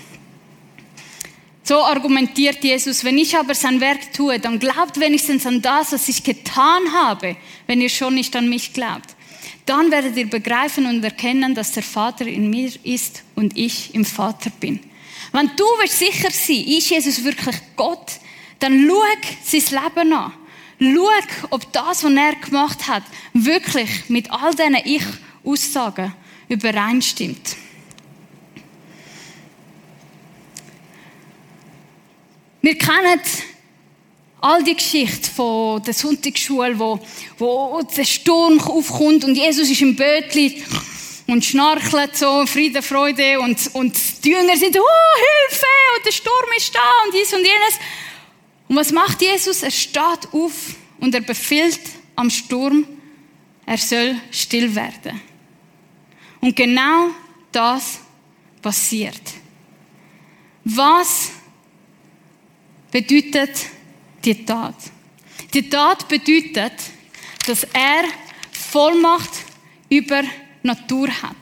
So 1.65 1.83
argumentiert 1.83 2.63
Jesus, 2.63 3.05
wenn 3.05 3.19
ich 3.19 3.37
aber 3.37 3.55
sein 3.55 3.81
Werk 3.81 4.13
tue, 4.13 4.39
dann 4.39 4.59
glaubt 4.59 4.99
wenigstens 4.99 5.47
an 5.47 5.63
das, 5.63 5.93
was 5.93 6.09
ich 6.09 6.25
getan 6.25 6.93
habe, 6.93 7.37
wenn 7.67 7.81
ihr 7.81 7.89
schon 7.89 8.15
nicht 8.15 8.35
an 8.35 8.49
mich 8.49 8.73
glaubt. 8.73 9.15
Dann 9.65 9.91
werdet 9.91 10.17
ihr 10.17 10.29
begreifen 10.29 10.87
und 10.87 11.05
erkennen, 11.05 11.55
dass 11.55 11.73
der 11.73 11.85
Vater 11.85 12.27
in 12.27 12.51
mir 12.51 12.71
ist 12.83 13.23
und 13.37 13.57
ich 13.57 13.95
im 13.95 14.05
Vater 14.05 14.51
bin. 14.51 14.81
Wenn 15.31 15.51
du 15.57 15.65
willst 15.81 15.99
sicher 15.99 16.31
sein, 16.31 16.65
ist 16.65 16.91
Jesus 16.91 17.23
wirklich 17.23 17.57
Gott, 17.77 18.13
dann 18.59 18.89
schau 18.89 19.03
sein 19.45 19.83
Leben 19.83 20.13
an. 20.13 20.33
Schau, 20.81 21.47
ob 21.51 21.73
das, 21.73 22.03
was 22.03 22.13
er 22.13 22.35
gemacht 22.35 22.89
hat, 22.89 23.05
wirklich 23.33 24.09
mit 24.09 24.31
all 24.31 24.53
diesen 24.55 24.77
Ich-Aussagen 24.85 26.13
übereinstimmt. 26.49 27.57
Wir 32.61 32.79
kennen 32.79 33.21
all 34.41 34.63
die 34.63 34.75
Geschichte 34.75 35.31
von 35.31 35.83
der 35.83 35.95
Sonntagsschule, 35.95 36.79
wo, 36.79 37.01
wo 37.39 37.81
der 37.97 38.05
Sturm 38.05 38.61
aufkommt 38.61 39.25
und 39.25 39.37
Jesus 39.37 39.71
ist 39.71 39.81
im 39.81 39.97
Bötli 39.97 40.63
und 41.27 41.45
schnarchelt 41.45 42.17
so, 42.17 42.47
Friede, 42.47 42.83
Freude 42.83 43.41
und, 43.41 43.71
und 43.75 44.25
die 44.25 44.31
Jünger 44.31 44.57
sind, 44.57 44.77
oh, 44.77 45.49
Hilfe, 45.49 45.67
und 45.97 46.07
der 46.07 46.13
Sturm 46.13 46.51
ist 46.57 46.75
da 46.75 46.81
und 47.05 47.15
dies 47.15 47.33
und 47.33 47.41
jenes. 47.41 47.79
Und 48.69 48.77
was 48.77 48.93
macht 48.93 49.23
Jesus? 49.23 49.63
Er 49.63 49.71
steht 49.71 50.29
auf 50.33 50.75
und 51.01 51.15
er 51.15 51.21
befiehlt 51.21 51.81
am 52.17 52.31
Sturm, 52.31 52.87
er 53.67 53.79
soll 53.79 54.17
still 54.31 54.75
werden. 54.75 55.21
Und 56.41 56.57
genau 56.57 57.11
das 57.53 58.01
passiert. 58.61 59.21
Was 60.65 61.31
bedeutet 62.91 63.67
die 64.25 64.45
Tat? 64.45 64.75
Die 65.55 65.69
Tat 65.69 66.09
bedeutet, 66.09 66.73
dass 67.47 67.65
er 67.73 68.05
Vollmacht 68.53 69.31
über 69.89 70.23
Natur 70.63 71.09
hat. 71.23 71.37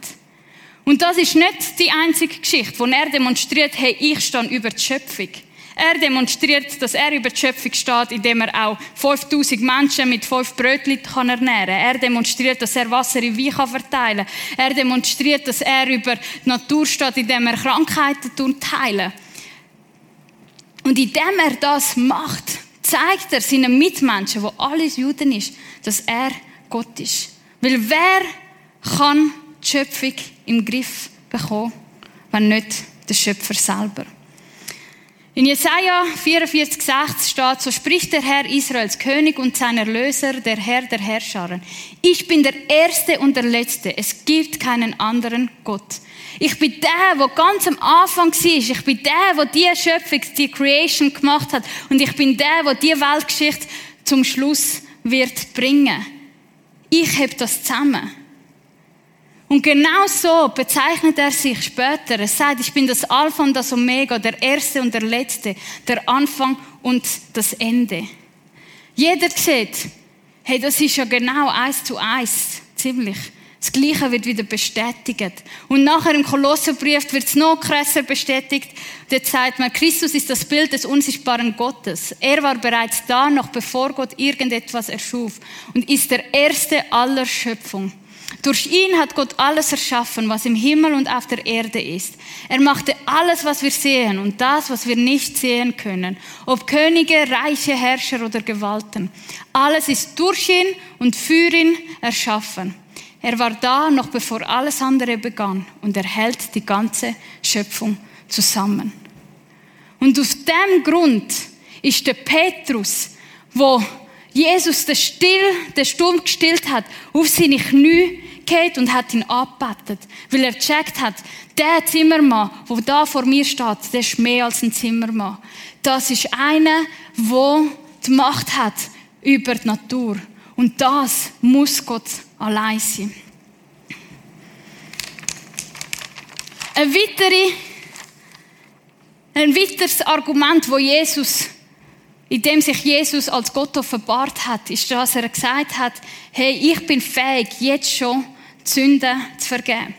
Und 0.85 1.03
das 1.03 1.19
ist 1.19 1.37
nicht 1.37 1.79
die 1.79 1.91
einzige 1.91 2.39
Geschichte, 2.39 2.79
wo 2.79 2.85
er 2.87 3.11
demonstriert, 3.11 3.73
hey, 3.77 3.97
ich 3.99 4.21
stehe 4.25 4.45
über 4.49 4.71
die 4.71 4.81
Schöpfung. 4.81 5.29
Er 5.77 5.99
demonstriert, 5.99 6.83
dass 6.83 6.95
er 6.95 7.13
über 7.13 7.31
die 7.31 7.37
Schöpfung 7.37 7.73
steht, 7.73 8.13
indem 8.13 8.43
er 8.43 8.67
auch 8.67 8.79
5000 8.97 9.63
Menschen 9.63 10.11
mit 10.11 10.25
fünf 10.25 10.55
Brötchen 10.55 11.03
kann 11.03 11.29
ernähren 11.29 11.67
kann. 11.67 11.75
Er 11.75 11.99
demonstriert, 11.99 12.61
dass 12.61 12.77
er 12.77 12.91
Wasser 12.91 13.23
in 13.23 13.39
Wein 13.39 13.69
verteilen 13.69 14.27
kann. 14.27 14.59
Er 14.59 14.75
demonstriert, 14.75 15.47
dass 15.49 15.61
er 15.63 15.87
über 15.89 16.17
die 16.17 16.49
Natur 16.49 16.85
steht, 16.85 17.17
indem 17.17 17.47
er 17.47 17.57
Krankheiten 17.57 18.57
heilen 18.73 19.13
Und 20.83 20.99
indem 20.99 21.39
er 21.39 21.55
das 21.61 21.97
macht, 21.97 22.59
zeigt 22.83 23.33
er 23.33 23.41
seinen 23.41 23.79
Mitmenschen, 23.79 24.43
wo 24.43 24.53
alles 24.59 24.97
Juden 24.97 25.33
ist, 25.33 25.55
dass 25.83 26.01
er 26.01 26.31
Gott 26.69 26.99
ist. 26.99 27.37
Weil 27.61 27.89
wer 27.89 28.21
kann 28.99 29.33
die 29.63 29.69
Schöpfung 29.69 30.15
im 30.47 30.65
Griff 30.65 31.11
bekommen, 31.29 31.73
wenn 32.31 32.49
nicht 32.49 32.85
der 33.09 33.15
Schöpfer 33.15 33.55
selber. 33.55 34.07
In 35.33 35.47
Jesaja 35.47 36.05
44,6 36.25 37.31
steht, 37.31 37.63
so 37.63 37.71
spricht 37.71 38.13
der 38.13 38.21
Herr 38.21 38.45
Israels 38.47 38.99
König 38.99 39.39
und 39.39 39.57
sein 39.57 39.79
Erlöser, 39.79 40.35
der 40.35 40.57
Herr 40.57 40.83
der 40.83 40.99
Herrscher. 40.99 41.61
Ich 42.03 42.27
bin 42.27 42.43
der 42.43 42.69
Erste 42.69 43.21
und 43.21 43.37
der 43.37 43.45
Letzte. 43.45 43.97
Es 43.97 44.25
gibt 44.25 44.59
keinen 44.59 44.99
anderen 44.99 45.49
Gott. 45.63 46.01
Ich 46.41 46.59
bin 46.59 46.81
der, 46.81 47.17
der 47.17 47.29
ganz 47.29 47.69
am 47.69 47.79
Anfang 47.79 48.33
war. 48.33 48.45
Ich 48.45 48.85
bin 48.85 49.01
der, 49.03 49.35
der 49.37 49.47
die 49.47 49.81
Schöpfung, 49.81 50.21
die 50.37 50.51
Creation 50.51 51.15
gemacht 51.15 51.53
hat. 51.53 51.63
Und 51.89 52.01
ich 52.01 52.15
bin 52.17 52.37
der, 52.37 52.65
der 52.65 52.75
die 52.75 53.01
Weltgeschichte 53.01 53.67
zum 54.05 54.25
Schluss 54.25 54.83
wird 55.05 55.55
bringen. 55.55 56.05
Ich 56.91 57.19
heb 57.19 57.39
das 57.39 57.63
zusammen. 57.63 58.11
Und 59.51 59.63
genau 59.63 60.07
so 60.07 60.49
bezeichnet 60.55 61.19
er 61.19 61.33
sich 61.33 61.61
später. 61.65 62.21
Er 62.21 62.29
sagt, 62.29 62.61
ich 62.61 62.73
bin 62.73 62.87
das 62.87 63.03
Alpha 63.03 63.43
und 63.43 63.53
das 63.53 63.73
Omega, 63.73 64.17
der 64.17 64.41
Erste 64.41 64.81
und 64.81 64.95
der 64.95 65.01
Letzte, 65.01 65.57
der 65.89 66.09
Anfang 66.09 66.57
und 66.83 67.03
das 67.33 67.55
Ende. 67.55 68.07
Jeder 68.95 69.29
sieht, 69.29 69.89
hey, 70.45 70.61
das 70.61 70.81
ist 70.81 70.95
ja 70.95 71.05
genau 71.05 71.49
eins 71.49 71.83
zu 71.83 71.97
eins, 71.97 72.63
ziemlich. 72.77 73.17
Das 73.59 73.73
Gleiche 73.73 74.13
wird 74.13 74.25
wieder 74.25 74.45
bestätigt. 74.45 75.43
Und 75.67 75.83
nachher 75.83 76.15
im 76.15 76.23
Kolosserbrief 76.23 77.13
wird 77.13 77.25
es 77.25 77.35
noch 77.35 77.59
krasser 77.59 78.05
bestätigt. 78.05 78.71
Dort 79.11 79.27
sagt 79.27 79.59
man, 79.59 79.73
Christus 79.73 80.15
ist 80.15 80.31
das 80.31 80.45
Bild 80.45 80.73
des 80.73 80.85
unsichtbaren 80.85 81.57
Gottes. 81.57 82.15
Er 82.21 82.41
war 82.45 82.55
bereits 82.55 83.03
da, 83.09 83.29
noch 83.29 83.49
bevor 83.49 83.95
Gott 83.95 84.11
irgendetwas 84.17 84.89
erschuf 84.89 85.41
und 85.75 85.91
ist 85.91 86.09
der 86.13 86.33
Erste 86.33 86.85
aller 86.93 87.27
Schöpfung. 87.27 87.91
Durch 88.43 88.67
ihn 88.67 88.99
hat 88.99 89.15
Gott 89.15 89.35
alles 89.39 89.73
erschaffen, 89.73 90.29
was 90.29 90.47
im 90.47 90.55
Himmel 90.55 90.95
und 90.95 91.09
auf 91.09 91.27
der 91.27 91.45
Erde 91.45 91.81
ist. 91.81 92.15
Er 92.49 92.61
machte 92.61 92.95
alles, 93.05 93.45
was 93.45 93.63
wir 93.63 93.71
sehen 93.71 94.19
und 94.19 94.41
das, 94.41 94.71
was 94.71 94.87
wir 94.87 94.97
nicht 94.97 95.37
sehen 95.37 95.77
können. 95.77 96.17
Ob 96.47 96.67
Könige, 96.67 97.27
reiche 97.31 97.77
Herrscher 97.77 98.25
oder 98.25 98.41
Gewalten. 98.41 99.11
Alles 99.53 99.89
ist 99.89 100.19
durch 100.19 100.49
ihn 100.49 100.75
und 100.99 101.17
für 101.17 101.49
ihn 101.49 101.77
erschaffen. 102.01 102.75
Er 103.21 103.39
war 103.39 103.51
da, 103.51 103.91
noch 103.91 104.09
bevor 104.09 104.49
alles 104.49 104.81
andere 104.81 105.19
begann 105.19 105.67
und 105.83 105.97
er 105.97 106.05
hält 106.05 106.55
die 106.55 106.65
ganze 106.65 107.15
Schöpfung 107.43 107.99
zusammen. 108.29 108.93
Und 109.99 110.19
aus 110.19 110.37
dem 110.45 110.83
Grund 110.83 111.35
ist 111.83 112.07
der 112.07 112.15
Petrus, 112.15 113.11
wo 113.53 113.83
Jesus 114.33 114.87
den, 114.87 114.97
Still, 114.97 115.53
den 115.77 115.85
Sturm 115.85 116.23
gestillt 116.23 116.69
hat, 116.69 116.85
auf 117.13 117.29
seine 117.29 117.57
Knie 117.57 118.23
geht 118.47 118.79
und 118.79 118.93
hat 118.93 119.15
ihn 119.15 119.23
abbettet, 119.25 120.01
weil 120.31 120.45
er 120.45 120.53
gecheckt 120.53 121.01
hat, 121.01 121.15
der 121.57 121.85
Zimmermann, 121.87 122.51
der 122.69 122.81
da 122.83 123.07
vor 123.07 123.25
mir 123.25 123.45
steht, 123.45 123.79
der 123.93 124.01
ist 124.01 124.19
mehr 124.19 124.47
als 124.47 124.63
ein 124.63 124.73
Zimmermann. 124.73 125.39
Das 125.83 126.11
ist 126.11 126.33
einer, 126.33 126.83
der 127.17 127.63
die 128.07 128.11
Macht 128.11 128.57
hat 128.57 128.75
über 129.23 129.55
die 129.55 129.67
Natur. 129.67 130.17
Und 130.57 130.81
das 130.81 131.33
muss 131.41 131.85
Gott 131.85 132.05
allein 132.39 132.79
sein. 132.79 133.15
Ein, 136.75 136.95
ein 139.35 139.55
weiteres 139.55 140.03
Argument, 140.03 140.69
wo 140.71 140.79
Jesus, 140.79 141.51
in 142.31 142.43
dem 142.43 142.61
sich 142.61 142.85
Jesus 142.85 143.29
als 143.29 143.53
Gott 143.53 143.77
offenbart 143.77 144.47
hat, 144.47 144.71
ist, 144.71 144.89
dass 144.91 145.17
er 145.17 145.29
gesagt 145.29 145.77
hat, 145.77 145.95
hey, 146.31 146.53
ich 146.53 146.87
bin 146.87 147.01
fähig, 147.01 147.49
jetzt 147.59 147.93
schon 147.93 148.25
die 148.65 148.71
Sünden 148.71 149.21
zu 149.37 149.49
vergeben. 149.49 149.95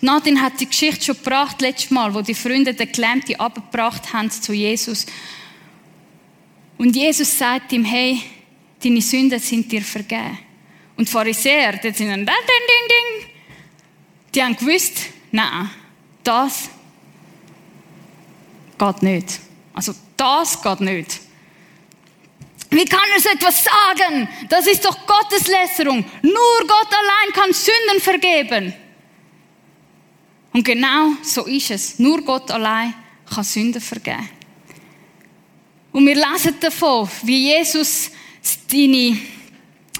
Nadine 0.00 0.42
hat 0.42 0.58
die 0.58 0.66
Geschichte 0.66 1.04
schon 1.04 1.16
gebracht, 1.16 1.60
letztes 1.60 1.92
Mal, 1.92 2.12
wo 2.12 2.22
die 2.22 2.34
Freunde 2.34 2.74
den 2.74 2.90
Gelähmten 2.90 3.38
abgebracht 3.38 4.12
haben 4.12 4.28
zu 4.32 4.52
Jesus. 4.52 5.06
Und 6.76 6.96
Jesus 6.96 7.38
sagt 7.38 7.72
ihm, 7.72 7.84
hey, 7.84 8.20
deine 8.82 9.00
Sünden 9.00 9.38
sind 9.38 9.70
dir 9.70 9.82
vergeben. 9.82 10.38
Und 10.96 11.06
die 11.06 11.12
Pharisäer, 11.12 11.74
die 11.74 11.92
sind 11.92 12.08
dann, 12.08 12.26
ding, 12.26 12.26
ding, 12.26 12.88
ding, 12.88 13.30
die 14.34 14.42
haben 14.42 14.56
gewusst, 14.56 15.02
nein, 15.30 15.70
das 16.24 16.68
geht 18.76 19.02
nicht. 19.02 19.38
Also, 19.72 19.94
das 20.16 20.60
geht 20.60 20.80
nicht. 20.80 21.29
Wie 22.70 22.84
kann 22.84 23.00
er 23.14 23.20
so 23.20 23.28
etwas 23.30 23.64
sagen? 23.64 24.28
Das 24.48 24.66
ist 24.66 24.84
doch 24.84 24.96
Gotteslästerung. 25.06 26.04
Nur 26.22 26.58
Gott 26.60 26.88
allein 26.92 27.32
kann 27.32 27.52
Sünden 27.52 28.00
vergeben. 28.00 28.72
Und 30.52 30.64
genau 30.64 31.12
so 31.22 31.46
ist 31.46 31.70
es. 31.70 31.98
Nur 31.98 32.22
Gott 32.22 32.50
allein 32.50 32.94
kann 33.28 33.44
Sünden 33.44 33.80
vergeben. 33.80 34.28
Und 35.92 36.06
wir 36.06 36.14
lesen 36.14 36.54
davon, 36.60 37.08
wie 37.22 37.48
Jesus 37.48 38.10
deine, 38.70 39.18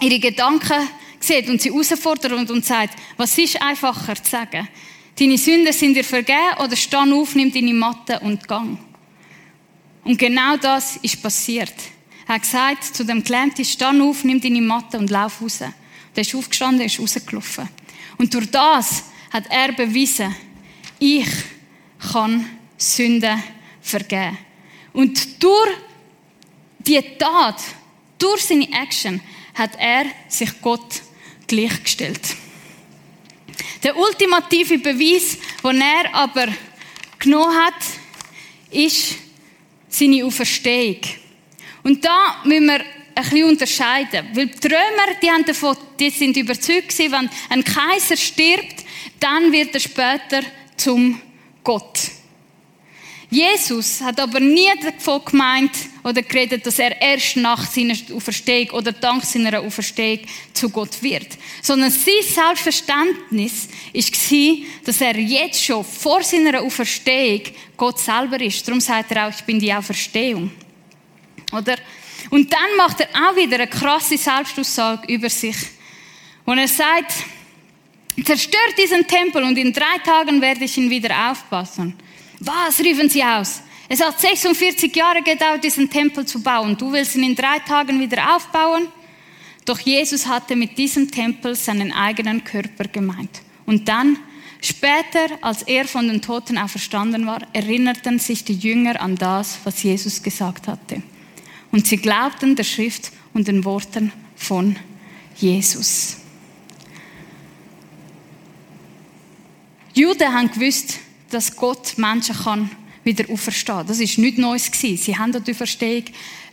ihre 0.01 0.19
Gedanken 0.21 0.89
sieht 1.19 1.49
und 1.49 1.61
sie 1.61 1.71
herausfordert 1.71 2.51
und 2.51 2.65
sagt, 2.65 2.97
was 3.17 3.37
ist 3.37 3.61
einfacher 3.61 4.15
zu 4.15 4.31
sagen? 4.31 4.69
Deine 5.19 5.37
Sünden 5.37 5.73
sind 5.73 5.95
dir 5.95 6.05
vergeben 6.05 6.57
oder 6.63 6.77
stand 6.77 7.13
auf, 7.13 7.35
nimm 7.35 7.53
deine 7.53 7.75
Matte 7.75 8.21
und 8.21 8.47
gang. 8.47 8.79
Und 10.05 10.17
genau 10.17 10.57
das 10.57 10.97
ist 11.03 11.21
passiert. 11.21 11.75
Er 12.31 12.35
hat 12.35 12.43
gesagt 12.43 12.85
zu 12.85 13.05
dem 13.05 13.25
Gelähmten, 13.25 13.65
stand 13.65 14.01
auf, 14.01 14.23
nimm 14.23 14.41
deine 14.41 14.63
Matte 14.63 14.97
und 14.99 15.11
lauf 15.11 15.43
raus. 15.43 15.59
Der 15.59 15.73
ist 16.15 16.33
aufgestanden, 16.33 16.87
ist 16.87 17.01
rausgelaufen. 17.01 17.69
Und 18.19 18.33
durch 18.33 18.49
das 18.49 19.03
hat 19.33 19.47
er 19.51 19.73
bewiesen, 19.73 20.33
ich 21.01 21.27
kann 22.13 22.49
Sünden 22.79 23.43
vergeben. 23.83 24.39
Und 24.93 25.43
durch 25.43 25.71
die 26.79 27.03
Tat, 27.19 27.61
durch 28.17 28.43
seine 28.45 28.73
Action, 28.81 29.21
hat 29.55 29.73
er 29.77 30.05
sich 30.29 30.51
Gott 30.61 31.03
gleichgestellt. 31.49 32.37
Der 33.83 33.97
ultimative 33.97 34.79
Beweis, 34.79 35.37
den 35.65 35.81
er 35.81 36.15
aber 36.15 36.47
genommen 37.19 37.57
hat, 37.57 37.83
ist 38.71 39.17
seine 39.89 40.25
Auferstehung. 40.25 41.01
Und 41.83 42.05
da 42.05 42.43
müssen 42.45 42.67
wir 42.67 42.81
ein 42.81 43.23
bisschen 43.23 43.45
unterscheiden. 43.45 44.29
Weil 44.35 44.47
die 44.47 44.69
Römer, 44.69 45.19
die, 45.23 45.31
haben 45.31 45.45
davon, 45.45 45.77
die 45.99 46.11
sind 46.11 46.37
überzeugt 46.37 46.99
wenn 46.99 47.31
ein 47.49 47.65
Kaiser 47.65 48.17
stirbt, 48.17 48.85
dann 49.19 49.53
wird 49.53 49.75
er 49.75 49.81
später 49.81 50.43
zum 50.77 51.21
Gott. 51.63 51.99
Jesus 53.33 54.01
hat 54.01 54.19
aber 54.19 54.41
nie 54.41 54.71
davon 54.83 55.25
gemeint 55.25 55.71
oder 56.03 56.21
geredet, 56.21 56.67
dass 56.67 56.81
er 56.81 57.01
erst 57.01 57.37
nach 57.37 57.65
seiner 57.65 57.95
Auferstehung 58.13 58.71
oder 58.71 58.91
dank 58.91 59.25
seiner 59.25 59.61
Auferstehung 59.61 60.27
zu 60.53 60.69
Gott 60.69 61.01
wird. 61.01 61.29
Sondern 61.63 61.93
sein 61.93 62.13
Selbstverständnis 62.23 63.69
war, 63.95 64.57
dass 64.85 65.01
er 65.01 65.17
jetzt 65.17 65.65
schon 65.65 65.85
vor 65.85 66.25
seiner 66.25 66.61
Auferstehung 66.61 67.43
Gott 67.77 68.01
selber 68.01 68.41
ist. 68.41 68.67
Darum 68.67 68.81
sagt 68.81 69.13
er 69.13 69.29
auch, 69.29 69.33
ich 69.33 69.45
bin 69.45 69.61
die 69.61 69.73
Auferstehung. 69.73 70.51
Oder? 71.53 71.77
Und 72.31 72.53
dann 72.53 72.77
macht 72.77 73.01
er 73.01 73.09
auch 73.09 73.37
wieder 73.37 73.57
eine 73.57 73.67
krasse 73.67 74.17
Selbstaussage 74.17 75.13
über 75.13 75.29
sich. 75.29 75.57
Und 76.45 76.59
er 76.59 76.69
sagt, 76.69 77.13
zerstört 78.25 78.75
diesen 78.79 79.07
Tempel 79.07 79.43
und 79.43 79.57
in 79.57 79.73
drei 79.73 79.99
Tagen 80.05 80.41
werde 80.41 80.65
ich 80.65 80.77
ihn 80.77 80.91
wieder 80.91 81.31
aufpassen. 81.31 81.95
Was, 82.41 82.81
riefen 82.81 83.09
sie 83.09 83.23
aus. 83.23 83.63
Es 83.89 84.01
hat 84.01 84.21
46 84.21 84.95
Jahre 84.95 85.23
gedauert, 85.23 85.65
diesen 85.65 85.91
Tempel 85.91 86.25
zu 86.25 86.41
bauen. 86.43 86.77
Du 86.77 86.93
willst 86.93 87.17
ihn 87.17 87.25
in 87.25 87.35
drei 87.35 87.59
Tagen 87.59 87.99
wieder 87.99 88.37
aufbauen? 88.37 88.89
Doch 89.65 89.81
Jesus 89.81 90.27
hatte 90.27 90.57
mit 90.57 90.79
diesem 90.79 91.11
Tempel 91.11 91.55
seinen 91.55 91.93
eigenen 91.93 92.45
Körper 92.45 92.85
gemeint. 92.85 93.43
Und 93.67 93.89
dann, 93.89 94.17
später, 94.61 95.39
als 95.43 95.63
er 95.63 95.87
von 95.87 96.09
den 96.09 96.23
Toten 96.23 96.57
auferstanden 96.57 97.27
war, 97.27 97.41
erinnerten 97.53 98.19
sich 98.19 98.45
die 98.45 98.55
Jünger 98.55 99.01
an 99.01 99.17
das, 99.17 99.59
was 99.65 99.83
Jesus 99.83 100.23
gesagt 100.23 100.69
hatte. 100.69 101.03
Und 101.73 101.87
sie 101.87 101.97
glaubten 101.97 102.57
der 102.57 102.65
Schrift 102.65 103.13
und 103.33 103.49
den 103.49 103.65
Worten 103.65 104.13
von 104.37 104.77
Jesus. 105.37 106.17
Juden 109.95 110.33
haben 110.33 110.51
gewusst, 110.51 110.99
dass 111.31 111.55
Gott 111.55 111.97
Menschen 111.97 112.37
kann 112.37 112.71
wieder 113.05 113.31
auferstehen. 113.33 113.87
Das 113.87 114.01
ist 114.01 114.19
nichts 114.19 114.39
Neues 114.39 114.71
gewesen. 114.71 114.97
Sie 114.97 115.17
haben 115.17 115.35
an 115.35 115.43
die 115.43 115.53
Auferstehung 115.53 116.05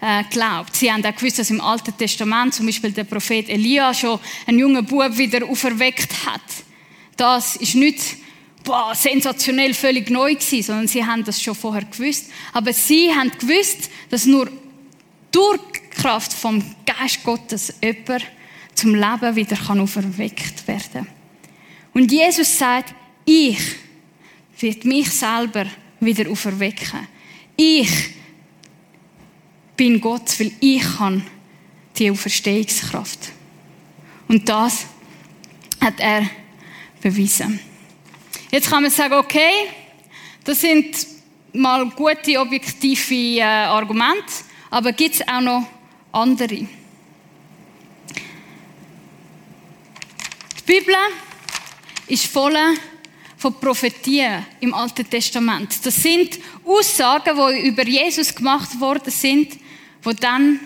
äh, 0.02 0.24
geglaubt. 0.24 0.76
Sie 0.76 0.92
haben 0.92 1.06
auch 1.06 1.16
gewusst, 1.16 1.40
dass 1.40 1.50
im 1.50 1.62
Alten 1.62 1.96
Testament 1.98 2.54
zum 2.54 2.66
Beispiel 2.66 2.92
der 2.92 3.04
Prophet 3.04 3.50
Elia 3.50 3.94
schon 3.94 4.20
einen 4.46 4.60
jungen 4.60 4.86
Bub 4.86 5.18
wieder 5.18 5.46
auferweckt 5.48 6.26
hat. 6.26 6.42
Das 7.16 7.56
ist 7.58 7.76
nicht 7.76 8.00
boah, 8.64 8.94
sensationell 8.96 9.74
völlig 9.74 10.10
neu 10.10 10.36
gewesen, 10.36 10.64
sondern 10.64 10.88
sie 10.88 11.06
haben 11.06 11.24
das 11.24 11.42
schon 11.42 11.56
vorher 11.56 11.86
gewusst. 11.86 12.28
Aber 12.54 12.74
sie 12.74 13.14
haben 13.14 13.32
gewusst, 13.40 13.90
dass 14.10 14.26
nur 14.26 14.50
durch 15.32 15.60
die 15.76 16.02
Kraft 16.02 16.34
vom 16.34 16.64
Geist 16.86 17.24
Gottes 17.24 17.74
jemand 17.82 18.26
zum 18.76 18.94
Leben 18.94 19.36
wieder 19.36 19.58
auferweckt 19.70 20.68
werden. 20.68 21.08
Und 21.94 22.12
Jesus 22.12 22.58
sagt, 22.58 22.94
ich 23.26 23.60
wird 24.60 24.86
mich 24.86 25.10
selber 25.10 25.66
wieder 26.00 26.30
auferwecken. 26.30 27.08
Ich 27.56 27.90
bin 29.76 30.00
Gott, 30.00 30.40
weil 30.40 30.52
ich 30.60 30.82
kann 30.98 31.26
die 31.98 32.12
Auferstehungskraft. 32.12 33.32
Und 34.28 34.48
das 34.48 34.86
hat 35.82 36.00
er 36.00 36.30
bewiesen. 37.02 37.60
Jetzt 38.52 38.70
kann 38.70 38.84
man 38.84 38.92
sagen, 38.92 39.16
okay, 39.16 39.52
das 40.44 40.62
sind 40.62 40.96
mal 41.54 41.90
gute 41.90 42.40
objektive 42.40 43.40
äh, 43.40 43.42
Argumente, 43.42 44.34
aber 44.70 44.92
gibt 44.92 45.16
es 45.16 45.28
auch 45.28 45.42
noch 45.42 45.68
andere? 46.12 46.68
Die 50.68 50.74
Bibel 50.74 50.96
ist 52.08 52.26
voller 52.26 52.74
von 53.38 53.54
Prophetien 53.60 54.46
im 54.60 54.74
Alten 54.74 55.10
Testament. 55.10 55.86
Das 55.86 55.96
sind 55.96 56.40
Aussagen, 56.66 57.38
die 57.38 57.68
über 57.68 57.84
Jesus 57.84 58.34
gemacht 58.34 58.80
worden 58.80 59.12
sind, 59.12 59.58
wo 60.02 60.12
dann 60.12 60.60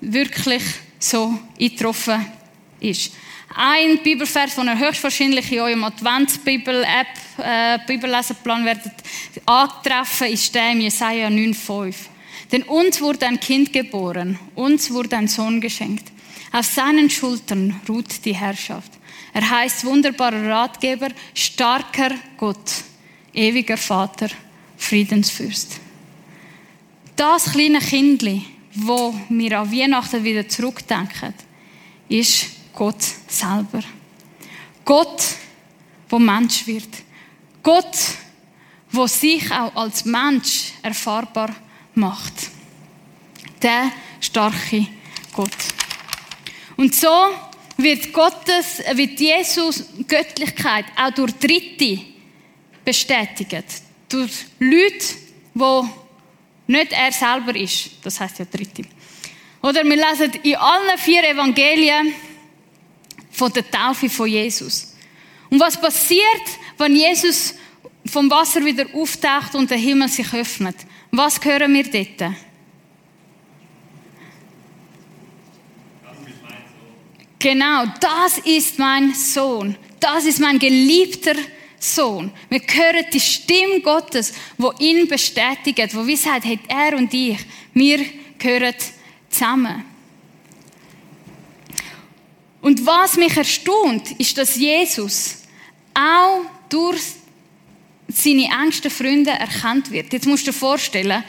wirklich 0.00 0.62
so 0.98 1.38
eingetroffen 1.58 2.26
ist. 2.80 3.12
Ein 3.54 4.02
Bibelvers, 4.02 4.54
den 4.54 4.66
ihr 4.66 4.78
höchstwahrscheinlich 4.78 5.50
in 5.50 5.60
eurem 5.60 5.84
Advents-Bibel-App, 5.84 7.06
äh, 7.38 7.78
Bibellesenplan 7.86 8.64
werdet 8.64 8.92
antreffen, 9.46 10.28
ist 10.28 10.54
der 10.54 10.72
im 10.72 10.80
Jesaja 10.80 11.28
9,5. 11.28 11.94
Denn 12.50 12.62
uns 12.62 13.00
wurde 13.00 13.26
ein 13.26 13.40
Kind 13.40 13.72
geboren, 13.72 14.38
uns 14.54 14.90
wurde 14.90 15.16
ein 15.16 15.28
Sohn 15.28 15.60
geschenkt. 15.60 16.10
Auf 16.52 16.66
seinen 16.66 17.10
Schultern 17.10 17.80
ruht 17.88 18.24
die 18.24 18.34
Herrschaft. 18.34 18.92
Er 19.34 19.48
heißt 19.48 19.84
wunderbarer 19.84 20.48
Ratgeber, 20.48 21.08
starker 21.34 22.10
Gott, 22.36 22.72
ewiger 23.34 23.76
Vater, 23.76 24.28
Friedensfürst. 24.78 25.78
Das 27.14 27.52
kleine 27.52 27.80
Kindli, 27.80 28.44
wo 28.74 29.14
wir 29.28 29.60
an 29.60 29.72
Weihnachten 29.72 30.24
wieder 30.24 30.48
zurückdenken, 30.48 31.34
ist 32.08 32.46
Gott 32.72 33.02
selber. 33.26 33.82
Gott, 34.84 35.22
wo 36.08 36.18
Mensch 36.18 36.66
wird. 36.66 36.88
Gott, 37.62 37.98
wo 38.90 39.06
sich 39.06 39.50
auch 39.52 39.74
als 39.76 40.04
Mensch 40.06 40.72
erfahrbar 40.80 41.54
macht. 41.98 42.32
Der 43.60 43.90
starke 44.20 44.86
Gott. 45.32 45.50
Und 46.76 46.94
so 46.94 47.08
wird 47.76 48.12
Gottes, 48.12 48.82
wird 48.94 49.18
Jesus 49.20 49.84
Göttlichkeit 50.06 50.86
auch 50.96 51.10
durch 51.10 51.32
Dritte 51.34 52.00
bestätigt. 52.84 53.82
Durch 54.08 54.46
Leute, 54.58 55.14
wo 55.54 55.88
nicht 56.66 56.92
er 56.92 57.12
selber 57.12 57.54
ist. 57.54 57.90
Das 58.02 58.20
heißt 58.20 58.38
ja 58.38 58.44
Dritte. 58.44 58.82
Oder 59.62 59.84
wir 59.84 59.96
lesen 59.96 60.32
in 60.42 60.56
allen 60.56 60.98
vier 60.98 61.28
Evangelien 61.28 62.14
von 63.30 63.52
der 63.52 63.68
Taufe 63.70 64.08
von 64.08 64.28
Jesus. 64.28 64.94
Und 65.50 65.60
was 65.60 65.80
passiert, 65.80 66.46
wenn 66.76 66.94
Jesus 66.94 67.54
vom 68.06 68.30
Wasser 68.30 68.64
wieder 68.64 68.86
auftaucht 68.94 69.54
und 69.54 69.70
der 69.70 69.78
Himmel 69.78 70.08
sich 70.08 70.32
öffnet? 70.32 70.76
Was 71.10 71.42
hören 71.44 71.72
wir 71.74 71.84
dort? 71.84 72.34
Genau, 77.38 77.84
das 78.00 78.38
ist 78.38 78.78
mein 78.78 79.14
Sohn. 79.14 79.76
Das 80.00 80.24
ist 80.24 80.40
mein 80.40 80.58
geliebter 80.58 81.34
Sohn. 81.78 82.32
Wir 82.48 82.60
hören 82.60 83.06
die 83.12 83.20
Stimme 83.20 83.80
Gottes, 83.80 84.32
wo 84.56 84.72
ihn 84.78 85.06
bestätigt, 85.06 85.94
wo 85.94 86.06
wie 86.06 86.16
sagt, 86.16 86.44
hey, 86.44 86.58
er 86.68 86.96
und 86.96 87.12
ich, 87.14 87.38
wir 87.74 88.04
gehören 88.38 88.74
zusammen. 89.30 89.84
Und 92.60 92.84
was 92.84 93.16
mich 93.16 93.36
erstaunt, 93.36 94.10
ist, 94.18 94.36
dass 94.36 94.56
Jesus 94.56 95.42
auch 95.94 96.42
durch 96.68 97.00
seine 98.08 98.48
engsten 98.62 98.90
Freunde 98.90 99.30
erkannt 99.30 99.90
wird. 99.90 100.12
Jetzt 100.12 100.26
musst 100.26 100.46
du 100.46 100.50
dir 100.50 100.58
vorstellen, 100.58 101.22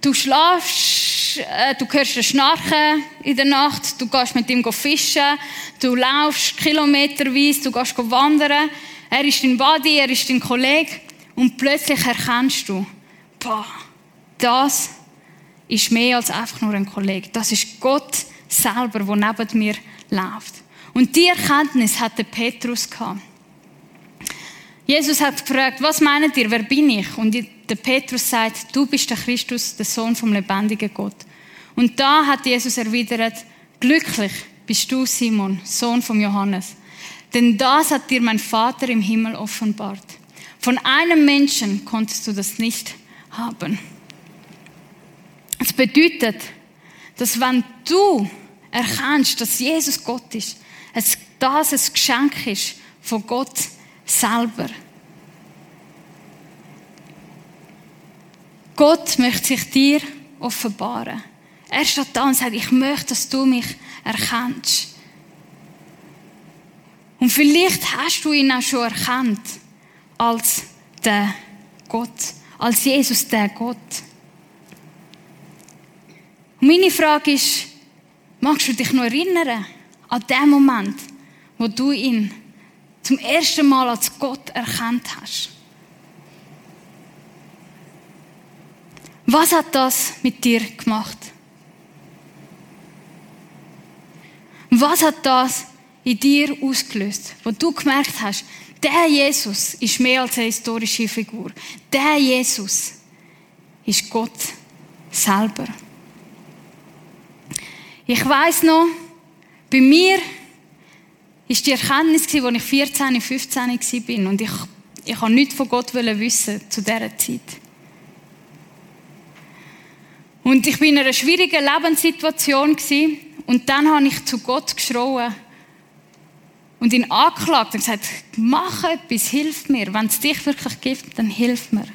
du 0.00 0.14
schlafst, 0.14 1.38
äh, 1.38 1.74
du 1.74 1.86
hörst 1.86 2.16
ein 2.16 2.22
Schnarchen 2.22 3.02
in 3.24 3.36
der 3.36 3.44
Nacht, 3.44 4.00
du 4.00 4.06
gehst 4.06 4.34
mit 4.34 4.48
ihm 4.48 4.64
fischen, 4.72 5.38
du 5.80 5.94
laufst 5.94 6.56
kilometerweise, 6.56 7.62
du 7.62 7.72
gehst 7.72 7.98
wandern, 7.98 8.70
er 9.10 9.24
ist 9.24 9.42
dein 9.42 9.56
Buddy, 9.56 9.98
er 9.98 10.08
ist 10.08 10.28
dein 10.30 10.40
Kollege 10.40 11.00
und 11.34 11.56
plötzlich 11.56 12.04
erkennst 12.04 12.68
du, 12.68 12.86
boah, 13.40 13.66
das 14.38 14.90
ist 15.66 15.90
mehr 15.90 16.16
als 16.16 16.30
einfach 16.30 16.60
nur 16.60 16.74
ein 16.74 16.86
Kollege. 16.86 17.28
Das 17.32 17.52
ist 17.52 17.80
Gott 17.80 18.24
selber, 18.48 19.00
der 19.00 19.16
neben 19.16 19.58
mir 19.58 19.74
läuft. 20.10 20.54
Und 20.94 21.14
die 21.14 21.26
Erkenntnis 21.26 22.00
hatte 22.00 22.24
Petrus 22.24 22.88
gehabt. 22.88 23.20
Jesus 24.90 25.20
hat 25.20 25.46
gefragt, 25.46 25.82
was 25.82 26.00
meint 26.00 26.34
ihr, 26.38 26.50
wer 26.50 26.62
bin 26.62 26.88
ich? 26.88 27.18
Und 27.18 27.34
der 27.34 27.74
Petrus 27.74 28.30
sagt, 28.30 28.74
du 28.74 28.86
bist 28.86 29.10
der 29.10 29.18
Christus, 29.18 29.76
der 29.76 29.84
Sohn 29.84 30.16
vom 30.16 30.32
lebendigen 30.32 30.90
Gott. 30.94 31.14
Und 31.76 32.00
da 32.00 32.24
hat 32.24 32.46
Jesus 32.46 32.78
erwidert, 32.78 33.34
glücklich 33.80 34.32
bist 34.66 34.90
du, 34.90 35.04
Simon, 35.04 35.60
Sohn 35.62 36.00
von 36.00 36.18
Johannes. 36.18 36.74
Denn 37.34 37.58
das 37.58 37.90
hat 37.90 38.08
dir 38.10 38.22
mein 38.22 38.38
Vater 38.38 38.88
im 38.88 39.02
Himmel 39.02 39.34
offenbart. 39.34 40.06
Von 40.58 40.78
einem 40.78 41.22
Menschen 41.22 41.84
konntest 41.84 42.26
du 42.26 42.32
das 42.32 42.58
nicht 42.58 42.94
haben. 43.30 43.78
Es 45.58 45.70
bedeutet, 45.74 46.40
dass 47.18 47.38
wenn 47.38 47.62
du 47.86 48.28
erkennst, 48.70 49.38
dass 49.38 49.58
Jesus 49.58 50.02
Gott 50.02 50.34
ist, 50.34 50.56
dass 50.94 51.18
das 51.38 51.72
ein 51.74 51.92
Geschenk 51.92 52.46
ist 52.46 52.76
von 53.02 53.26
Gott 53.26 53.52
selber. 54.10 54.68
Gott 58.76 59.18
möchte 59.18 59.48
sich 59.48 59.70
dir 59.70 60.00
offenbaren. 60.38 61.22
Er 61.68 61.84
steht 61.84 62.08
da 62.12 62.24
und 62.24 62.34
sagt, 62.34 62.54
ich 62.54 62.70
möchte, 62.70 63.08
dass 63.08 63.28
du 63.28 63.44
mich 63.44 63.66
erkennst. 64.04 64.94
Und 67.20 67.30
vielleicht 67.30 67.96
hast 67.96 68.24
du 68.24 68.32
ihn 68.32 68.52
auch 68.52 68.62
schon 68.62 68.84
erkannt 68.84 69.40
als 70.16 70.62
der 71.04 71.34
Gott, 71.88 72.08
als 72.58 72.84
Jesus 72.84 73.26
der 73.26 73.48
Gott. 73.48 73.76
Und 76.60 76.68
meine 76.68 76.90
Frage 76.90 77.32
ist, 77.32 77.66
magst 78.40 78.68
du 78.68 78.72
dich 78.74 78.92
noch 78.92 79.04
erinnern 79.04 79.66
an 80.08 80.24
den 80.28 80.50
Moment, 80.50 80.96
wo 81.58 81.68
du 81.68 81.92
ihn 81.92 82.32
zum 83.02 83.18
ersten 83.18 83.66
Mal 83.66 83.88
als 83.88 84.18
Gott 84.18 84.50
erkannt 84.50 85.08
hast? 85.20 85.50
Was 89.26 89.52
hat 89.52 89.74
das 89.74 90.14
mit 90.22 90.42
dir 90.44 90.60
gemacht? 90.60 91.18
Was 94.70 95.02
hat 95.02 95.24
das 95.24 95.66
in 96.04 96.18
dir 96.18 96.56
ausgelöst, 96.62 97.34
wo 97.44 97.50
du 97.50 97.72
gemerkt 97.72 98.20
hast, 98.22 98.44
der 98.82 99.06
Jesus 99.08 99.74
ist 99.74 100.00
mehr 100.00 100.22
als 100.22 100.36
eine 100.38 100.46
historische 100.46 101.08
Figur. 101.08 101.50
Der 101.92 102.16
Jesus 102.16 102.94
ist 103.84 104.08
Gott 104.08 104.38
selber. 105.10 105.66
Ich 108.06 108.26
weiß 108.26 108.62
noch, 108.62 108.86
bei 109.70 109.80
mir 109.80 110.18
ist 111.48 111.66
die 111.66 111.72
Erkenntnis, 111.72 112.26
als 112.26 112.54
ich 112.54 112.62
14, 112.62 113.20
15 113.20 113.60
war 113.68 114.30
und 114.30 114.40
ich, 114.40 114.50
ich 115.04 115.20
habe 115.20 115.32
nichts 115.32 115.54
von 115.54 115.68
Gott 115.68 115.94
wissen 115.94 116.60
zu 116.68 116.82
dieser 116.82 117.16
Zeit. 117.16 117.40
Und 120.44 120.66
ich 120.66 120.78
bin 120.78 120.90
in 120.90 120.98
einer 120.98 121.12
schwierigen 121.12 121.64
Lebenssituation 121.64 122.76
und 123.46 123.68
dann 123.68 123.88
habe 123.88 124.06
ich 124.06 124.24
zu 124.24 124.38
Gott 124.38 124.76
geschrien 124.76 125.34
und 126.80 126.92
ihn 126.92 127.10
angeklagt 127.10 127.74
und 127.74 127.80
gesagt, 127.80 128.06
mach 128.36 128.84
etwas, 128.84 129.28
hilf 129.28 129.68
mir. 129.68 129.92
Wenn 129.92 130.06
es 130.06 130.20
dich 130.20 130.44
wirklich 130.46 130.80
gibt, 130.80 131.18
dann 131.18 131.28
hilf 131.28 131.72
mir. 131.72 131.86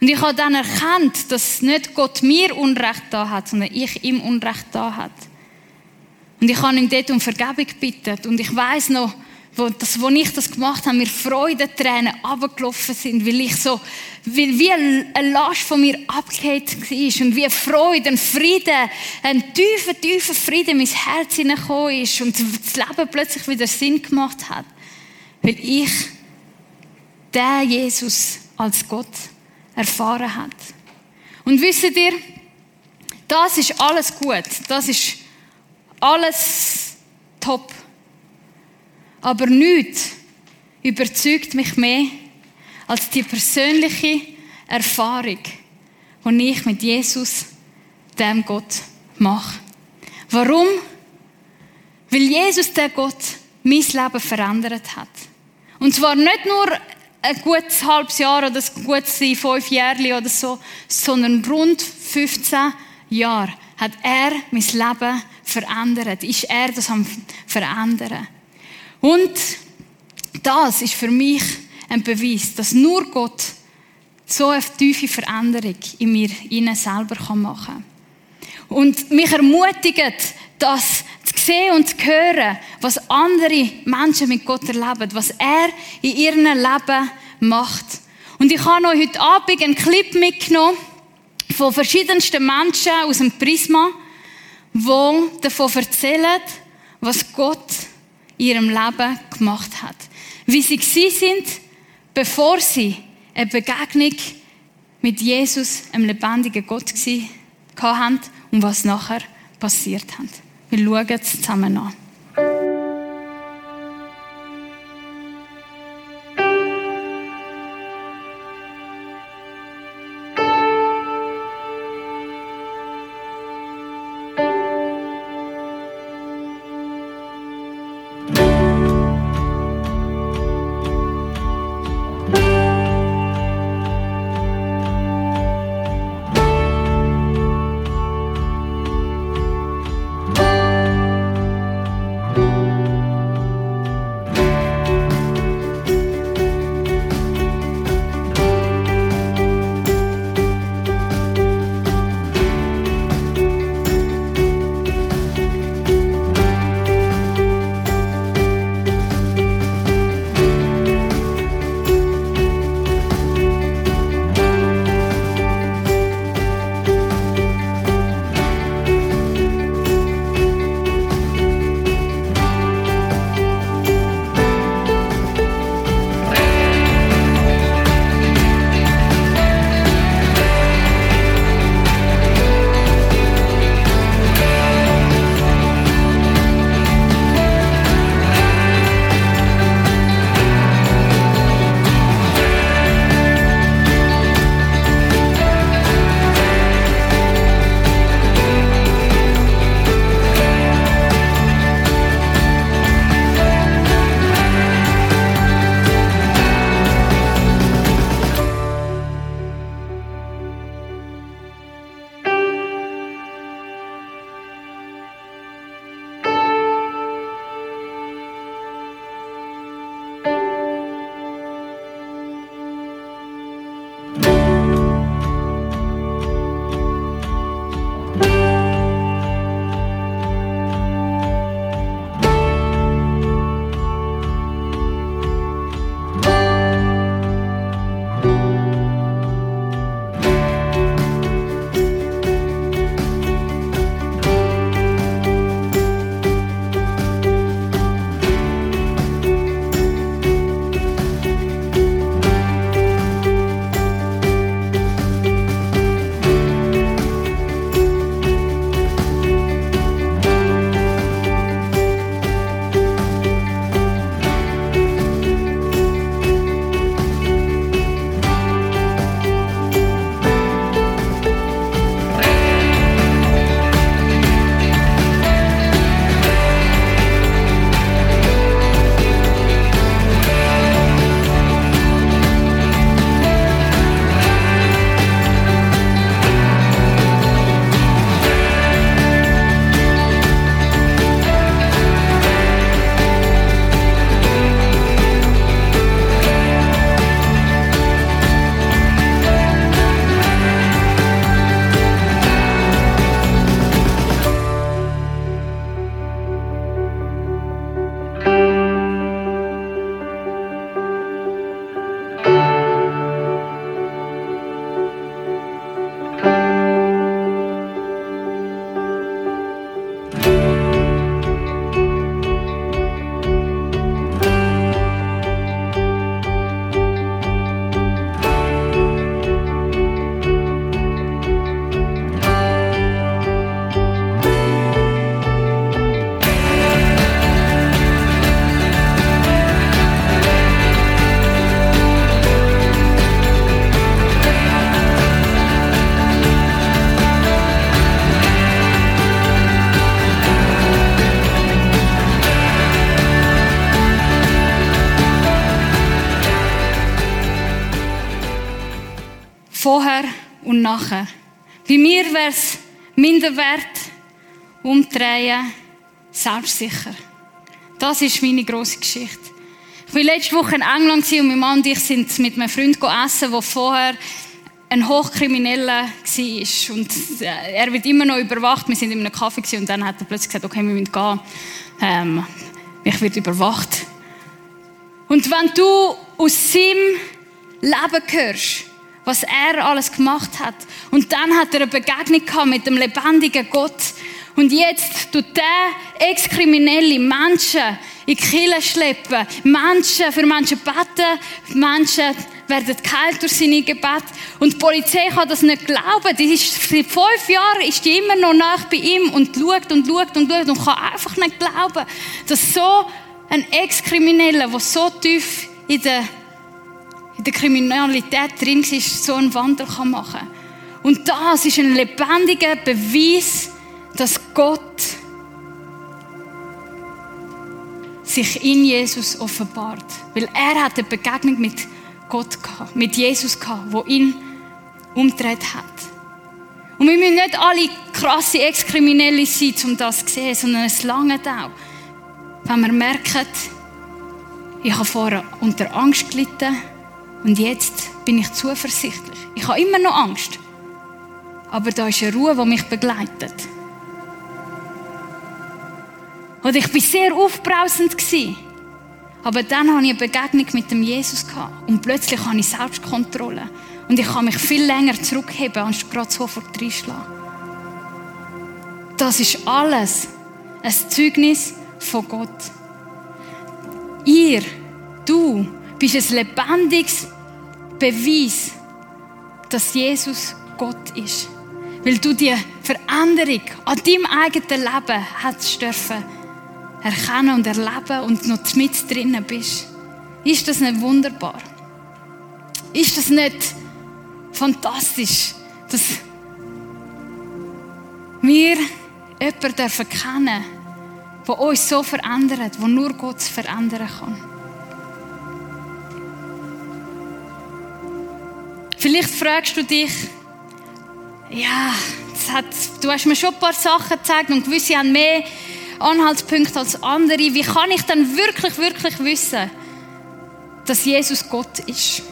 Und 0.00 0.08
ich 0.08 0.20
habe 0.20 0.34
dann 0.34 0.54
erkannt, 0.54 1.30
dass 1.30 1.60
nicht 1.62 1.94
Gott 1.94 2.22
mir 2.22 2.56
Unrecht 2.56 3.04
da 3.10 3.28
hat, 3.28 3.48
sondern 3.48 3.70
ich 3.72 4.02
ihm 4.02 4.20
Unrecht 4.20 4.66
da 4.72 4.96
hat. 4.96 5.10
Und 6.40 6.50
ich 6.50 6.60
habe 6.60 6.76
ihm 6.76 6.88
dort 6.88 7.10
um 7.10 7.20
Vergebung 7.20 7.66
gebeten. 7.66 8.18
Und 8.26 8.40
ich 8.40 8.54
weiß 8.54 8.90
noch, 8.90 9.14
wo, 9.56 9.68
das, 9.68 10.00
wo 10.00 10.08
ich 10.08 10.32
das 10.32 10.50
gemacht 10.50 10.86
habe, 10.86 10.96
mir 10.96 11.06
Freudentränen 11.06 12.14
abgelaufen 12.22 12.94
sind, 12.94 13.26
weil 13.26 13.40
ich 13.40 13.56
so, 13.56 13.80
weil 14.24 14.58
wie 14.58 14.72
eine 14.72 15.30
Last 15.30 15.62
von 15.62 15.80
mir 15.80 15.98
abgehängt 16.06 16.80
war 16.80 17.26
und 17.26 17.36
wie 17.36 17.50
Freude, 17.50 18.10
ein 18.10 18.18
Frieden, 18.18 18.90
ein 19.22 19.52
tiefer, 19.52 20.00
tiefer 20.00 20.34
Frieden 20.34 20.70
in 20.70 20.76
mein 20.78 20.86
Herz 20.86 21.34
hineingekommen 21.34 22.02
ist 22.02 22.20
und 22.20 22.36
das 22.38 22.76
Leben 22.76 23.10
plötzlich 23.10 23.48
wieder 23.48 23.66
Sinn 23.66 24.00
gemacht 24.00 24.48
hat. 24.48 24.64
Weil 25.42 25.58
ich 25.58 25.90
der 27.34 27.62
Jesus 27.62 28.38
als 28.56 28.86
Gott 28.86 29.06
erfahren 29.74 30.34
hat. 30.34 30.50
Und 31.44 31.60
wisst 31.60 31.84
ihr, 31.84 32.12
das 33.26 33.58
ist 33.58 33.80
alles 33.80 34.14
gut, 34.16 34.44
das 34.68 34.88
ist 34.88 35.19
alles 36.00 36.96
top. 37.38 37.72
Aber 39.20 39.46
nichts 39.46 40.12
überzeugt 40.82 41.54
mich 41.54 41.76
mehr 41.76 42.06
als 42.86 43.10
die 43.10 43.22
persönliche 43.22 44.20
Erfahrung, 44.66 45.38
die 46.24 46.50
ich 46.50 46.64
mit 46.64 46.82
Jesus, 46.82 47.46
dem 48.18 48.44
Gott, 48.44 48.82
mache. 49.18 49.58
Warum? 50.30 50.66
Weil 52.10 52.22
Jesus, 52.22 52.72
der 52.72 52.88
Gott, 52.88 53.16
mein 53.62 53.82
Leben 53.82 54.20
verändert 54.20 54.96
hat. 54.96 55.08
Und 55.78 55.94
zwar 55.94 56.14
nicht 56.14 56.46
nur 56.46 56.66
ein 57.22 57.40
gutes 57.42 57.84
halbes 57.84 58.18
Jahr 58.18 58.46
oder 58.46 58.60
ein 58.60 58.84
gutes 58.84 59.18
fünf 59.18 59.70
Jahre 59.70 60.16
oder 60.16 60.28
so, 60.28 60.58
sondern 60.88 61.44
rund 61.44 61.82
15 61.82 62.72
Jahre 63.10 63.52
hat 63.76 63.92
er 64.02 64.32
mein 64.50 64.62
Leben 64.62 65.22
verändert. 65.50 66.22
Ist 66.22 66.44
er 66.44 66.72
das 66.72 66.90
am 66.90 67.06
verändern? 67.46 68.26
Und 69.00 69.32
das 70.42 70.82
ist 70.82 70.94
für 70.94 71.10
mich 71.10 71.42
ein 71.88 72.02
Beweis, 72.02 72.54
dass 72.54 72.72
nur 72.72 73.04
Gott 73.10 73.42
so 74.26 74.48
eine 74.48 74.62
tiefe 74.62 75.08
Veränderung 75.08 75.76
in 75.98 76.12
mir 76.12 76.30
innen 76.50 76.74
selber 76.74 77.16
machen 77.34 77.66
kann. 77.66 77.84
Und 78.68 79.10
mich 79.10 79.32
ermutigt, 79.32 80.34
das 80.58 81.04
zu 81.24 81.34
sehen 81.36 81.74
und 81.74 81.88
zu 81.88 81.96
hören, 81.98 82.58
was 82.80 83.10
andere 83.10 83.70
Menschen 83.84 84.28
mit 84.28 84.44
Gott 84.44 84.64
erleben, 84.68 85.10
was 85.12 85.30
er 85.30 85.70
in 86.02 86.16
ihrem 86.16 86.44
Leben 86.44 87.10
macht. 87.40 87.86
Und 88.38 88.52
ich 88.52 88.64
habe 88.64 88.86
euch 88.86 89.08
heute 89.08 89.20
Abend 89.20 89.62
einen 89.62 89.74
Clip 89.74 90.14
mitgenommen 90.14 90.76
von 91.56 91.72
verschiedensten 91.72 92.44
Menschen 92.46 92.92
aus 93.04 93.18
dem 93.18 93.32
Prisma, 93.32 93.90
die 94.72 95.40
davon 95.40 95.72
erzählen, 95.74 96.40
was 97.00 97.32
Gott 97.32 97.72
in 98.38 98.46
ihrem 98.46 98.68
Leben 98.68 99.18
gemacht 99.36 99.82
hat. 99.82 99.96
Wie 100.46 100.62
sie 100.62 101.10
sind, 101.10 101.46
bevor 102.14 102.60
sie 102.60 102.96
eine 103.34 103.46
Begegnung 103.46 104.14
mit 105.02 105.20
Jesus, 105.20 105.84
einem 105.92 106.06
lebendigen 106.06 106.66
Gott, 106.66 106.92
hatten 107.82 108.20
und 108.50 108.62
was 108.62 108.84
nachher 108.84 109.22
passiert 109.58 110.18
hat. 110.18 110.28
Wir 110.68 110.84
schauen 110.84 111.08
es 111.08 111.30
zusammen 111.32 111.76
an. 111.76 111.94
Und 360.50 360.62
nachher. 360.62 361.06
Bei 361.66 361.78
mir 361.78 362.04
wäre 362.12 362.28
es 362.28 362.58
Minderwert, 362.96 363.76
umdrehen, 364.62 365.52
selbstsicher. 366.10 366.94
Das 367.78 368.02
ist 368.02 368.20
meine 368.22 368.44
grosse 368.44 368.78
Geschichte. 368.78 369.30
Ich 369.86 369.94
war 369.94 370.02
letzte 370.02 370.36
Woche 370.36 370.56
in 370.56 370.62
England 370.62 371.10
und 371.12 371.28
mein 371.28 371.38
Mann 371.38 371.58
und 371.58 371.66
ich 371.66 371.78
sind 371.78 372.18
mit 372.18 372.34
einem 372.34 372.48
Freund 372.48 372.78
essen, 372.82 373.30
der 373.30 373.42
vorher 373.42 373.94
ein 374.68 374.86
Hochkrimineller 374.86 375.84
war. 375.84 376.76
Und 376.76 376.90
äh, 377.20 377.54
er 377.54 377.72
wird 377.72 377.86
immer 377.86 378.04
noch 378.04 378.18
überwacht. 378.18 378.68
Wir 378.68 378.76
sind 378.76 378.92
in 378.92 379.00
einem 379.00 379.12
Kaffee 379.12 379.56
und 379.56 379.68
dann 379.68 379.84
hat 379.84 380.00
er 380.00 380.06
plötzlich 380.06 380.28
gesagt, 380.28 380.44
okay, 380.44 380.62
wir 380.62 380.74
müssen 380.74 380.92
gehen. 380.92 381.20
Ähm, 381.80 382.26
ich 382.84 383.00
werde 383.00 383.18
überwacht. 383.18 383.86
Und 385.08 385.28
wenn 385.30 385.54
du 385.54 385.96
aus 386.18 386.52
seinem 386.52 387.00
Leben 387.60 388.04
hörst, 388.08 388.69
was 389.04 389.22
er 389.22 389.64
alles 389.64 389.92
gemacht 389.92 390.38
hat, 390.38 390.54
und 390.90 391.12
dann 391.12 391.36
hat 391.36 391.54
er 391.54 391.62
eine 391.62 391.66
Begegnung 391.66 392.24
gehabt 392.24 392.46
mit 392.46 392.66
dem 392.66 392.76
lebendigen 392.76 393.48
Gott, 393.50 393.94
und 394.36 394.52
jetzt 394.52 395.12
tut 395.12 395.36
der 395.36 396.08
Ex-Kriminelle 396.08 396.98
Menschen 396.98 397.78
in 398.06 398.14
die 398.14 398.16
Kirche 398.16 398.62
schleppen, 398.62 399.26
Menschen, 399.44 400.10
für 400.12 400.24
Menschen 400.24 400.58
beten, 400.60 401.58
Menschen 401.58 402.14
werden 402.46 402.76
geheilt 402.82 403.20
durch 403.20 403.32
seine 403.32 403.62
Gebet. 403.62 404.02
Und 404.38 404.54
die 404.54 404.56
Polizei 404.56 405.08
kann 405.14 405.28
das 405.28 405.42
nicht 405.42 405.66
glauben. 405.66 406.16
Die 406.18 406.32
ist, 406.32 406.54
seit 406.54 406.86
fünf 406.86 407.28
Jahren 407.28 407.60
ist 407.66 407.84
die 407.84 407.98
immer 407.98 408.16
noch 408.16 408.32
nach 408.32 408.64
bei 408.64 408.76
ihm 408.76 409.10
und 409.10 409.36
schaut 409.36 409.70
und 409.72 409.86
schaut 409.86 410.16
und 410.16 410.30
schaut 410.30 410.48
und 410.48 410.64
kann 410.64 410.92
einfach 410.92 411.16
nicht 411.16 411.38
glauben, 411.38 411.86
dass 412.26 412.54
so 412.54 412.86
ein 413.28 413.46
Ex-Krimineller, 413.52 414.48
der 414.48 414.60
so 414.60 414.90
tief 414.90 415.48
in 415.68 415.80
der, 415.82 416.02
in 417.20 417.24
der 417.24 417.34
Kriminalität 417.34 418.40
drin 418.40 418.62
ist, 418.62 419.04
so 419.04 419.12
einen 419.12 419.34
Wandel 419.34 419.66
machen 419.84 420.20
kann. 420.20 420.30
Und 420.82 421.06
das 421.06 421.44
ist 421.44 421.58
ein 421.58 421.74
lebendiger 421.74 422.56
Beweis, 422.56 423.50
dass 423.94 424.18
Gott 424.32 424.80
sich 428.04 428.42
in 428.42 428.64
Jesus 428.64 429.20
offenbart. 429.20 429.84
Weil 430.14 430.30
er 430.32 430.64
hat 430.64 430.78
eine 430.78 430.88
Begegnung 430.88 431.38
mit 431.38 431.68
Gott 432.08 432.42
gehabt, 432.42 432.74
mit 432.74 432.96
Jesus 432.96 433.38
gehabt, 433.38 433.70
wo 433.70 433.84
ihn 433.84 434.14
umgedreht 434.94 435.44
hat. 435.54 435.64
Und 436.78 436.88
wir 436.88 436.96
müssen 436.96 437.16
nicht 437.16 437.38
alle 437.38 437.68
krasse 437.92 438.38
Ex-Kriminelle 438.38 439.26
sein, 439.26 439.54
um 439.64 439.76
das 439.76 440.06
zu 440.06 440.14
sehen, 440.14 440.34
sondern 440.34 440.64
es 440.64 440.84
lange 440.84 441.16
auch, 441.16 441.50
wenn 442.44 442.60
wir 442.62 442.72
merken, 442.72 443.26
ich 444.62 444.72
habe 444.72 444.86
vorher 444.86 445.22
unter 445.40 445.76
Angst 445.76 446.10
gelitten 446.10 446.56
und 447.22 447.38
jetzt 447.38 448.04
bin 448.04 448.18
ich 448.18 448.32
zuversichtlich. 448.32 449.18
Ich 449.34 449.46
habe 449.46 449.60
immer 449.60 449.78
noch 449.78 449.94
Angst. 449.94 450.38
Aber 451.50 451.70
da 451.70 451.88
ist 451.88 452.02
eine 452.02 452.14
Ruhe, 452.14 452.34
die 452.34 452.44
mich 452.48 452.62
begleitet. 452.64 453.34
Und 456.42 456.56
ich 456.56 456.72
war 456.72 456.80
sehr 456.80 457.14
aufbrausend. 457.14 457.96
Aber 459.22 459.42
dann 459.42 459.74
hatte 459.74 459.84
ich 459.84 459.90
eine 459.90 459.98
Begegnung 459.98 460.46
mit 460.52 460.70
dem 460.70 460.82
Jesus 460.82 461.26
und 461.66 461.82
plötzlich 461.82 462.24
habe 462.24 462.38
ich 462.38 462.48
Selbstkontrolle. 462.48 463.50
Und 463.88 463.98
ich 463.98 464.06
kann 464.06 464.24
mich 464.24 464.38
viel 464.38 464.64
länger 464.64 464.94
zurückheben, 464.94 465.62
anstatt 465.62 465.90
gerade 465.90 466.10
sofort 466.10 466.60
reinschlagen. 466.60 467.20
Das 468.96 469.20
ist 469.20 469.46
alles 469.46 470.08
ein 470.62 470.72
Zeugnis 470.88 471.54
von 471.78 472.06
Gott. 472.08 472.28
Ihr, 474.04 474.42
du, 475.04 475.46
bist 475.80 476.12
ein 476.12 476.16
lebendiges 476.16 477.08
Beweis, 477.78 478.52
dass 479.48 479.74
Jesus 479.74 480.36
Gott 480.56 480.96
ist. 480.96 481.28
Weil 481.82 481.98
du 481.98 482.12
die 482.12 482.34
Veränderung 482.62 483.40
an 483.64 483.78
deinem 483.78 484.06
eigenen 484.06 484.60
Leben 484.60 485.06
hast 485.22 485.60
dürfen 485.60 486.04
erkennen 486.82 487.34
und 487.34 487.46
erleben 487.46 488.00
und 488.04 488.26
noch 488.26 488.54
mit 488.54 488.90
drinnen 488.90 489.24
bist. 489.24 489.66
Ist 490.24 490.48
das 490.48 490.60
nicht 490.60 490.80
wunderbar? 490.80 491.38
Ist 492.72 492.96
das 492.96 493.08
nicht 493.08 493.54
fantastisch, 494.32 495.34
dass 495.70 495.82
wir 498.22 498.56
jemanden 499.20 499.56
dürfen 499.56 499.88
kennen, 499.88 500.44
der 501.26 501.38
uns 501.38 501.68
so 501.68 501.82
verändert, 501.82 502.60
wo 502.60 502.66
nur 502.66 502.92
Gott 502.94 503.22
verändern 503.22 503.88
kann? 503.98 504.29
Vielleicht 508.80 509.10
fragst 509.10 509.58
du 509.58 509.62
dich, 509.62 509.92
ja, 511.28 511.74
hat, 512.32 512.46
du 512.80 512.90
hast 512.90 513.04
mir 513.04 513.14
schon 513.14 513.34
ein 513.34 513.38
paar 513.38 513.52
Sachen 513.52 513.98
gezeigt 513.98 514.30
und 514.30 514.44
gewisse 514.46 514.74
haben 514.74 514.90
mehr 514.90 515.22
Anhaltspunkte 515.78 516.58
als 516.58 516.82
andere. 516.82 517.18
Wie 517.18 517.42
kann 517.42 517.70
ich 517.70 517.82
dann 517.82 518.16
wirklich, 518.16 518.56
wirklich 518.56 518.98
wissen, 519.00 519.50
dass 520.64 520.86
Jesus 520.86 521.28
Gott 521.28 521.58
ist? 521.66 522.02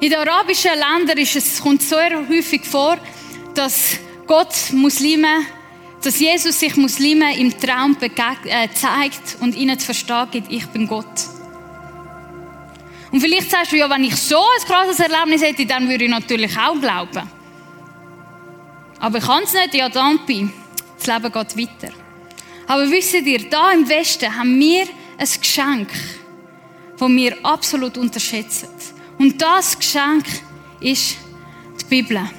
In 0.00 0.08
den 0.08 0.18
arabischen 0.18 0.70
Ländern 0.70 1.18
ist 1.18 1.36
es, 1.36 1.60
kommt 1.60 1.82
so 1.82 1.96
häufig 1.96 2.64
vor, 2.64 2.96
dass 3.54 3.98
Gott 4.26 4.54
Muslime, 4.72 5.42
dass 6.02 6.18
Jesus 6.18 6.58
sich 6.58 6.74
Muslime 6.76 7.38
im 7.38 7.50
Traum 7.60 7.98
äh, 8.00 8.68
zeigt 8.72 9.36
und 9.40 9.54
ihnen 9.54 9.78
zu 9.78 9.84
verstehen 9.84 10.28
gibt, 10.30 10.50
ich 10.50 10.64
bin 10.68 10.86
Gott. 10.86 11.29
Und 13.10 13.20
vielleicht 13.20 13.50
sagst 13.50 13.72
du, 13.72 13.76
ja, 13.76 13.90
wenn 13.90 14.04
ich 14.04 14.16
so 14.16 14.38
ein 14.38 14.66
krasses 14.66 15.00
Erlebnis 15.00 15.42
hätte, 15.42 15.66
dann 15.66 15.88
würde 15.88 16.04
ich 16.04 16.10
natürlich 16.10 16.56
auch 16.56 16.80
glauben. 16.80 17.28
Aber 19.00 19.18
ich 19.18 19.24
kann 19.24 19.42
es 19.42 19.52
nicht, 19.52 19.74
ja, 19.74 19.88
Dampi. 19.88 20.48
Das 20.98 21.06
Leben 21.06 21.32
geht 21.32 21.56
weiter. 21.56 21.94
Aber 22.66 22.88
wisst 22.90 23.14
ihr, 23.14 23.50
da 23.50 23.72
im 23.72 23.88
Westen 23.88 24.36
haben 24.36 24.58
wir 24.60 24.86
ein 25.18 25.28
Geschenk, 25.40 25.88
das 26.98 27.08
wir 27.08 27.36
absolut 27.44 27.98
unterschätzen. 27.98 28.68
Und 29.18 29.40
das 29.40 29.78
Geschenk 29.78 30.24
ist 30.80 31.16
die 31.80 31.84
Bibel. 31.86 32.30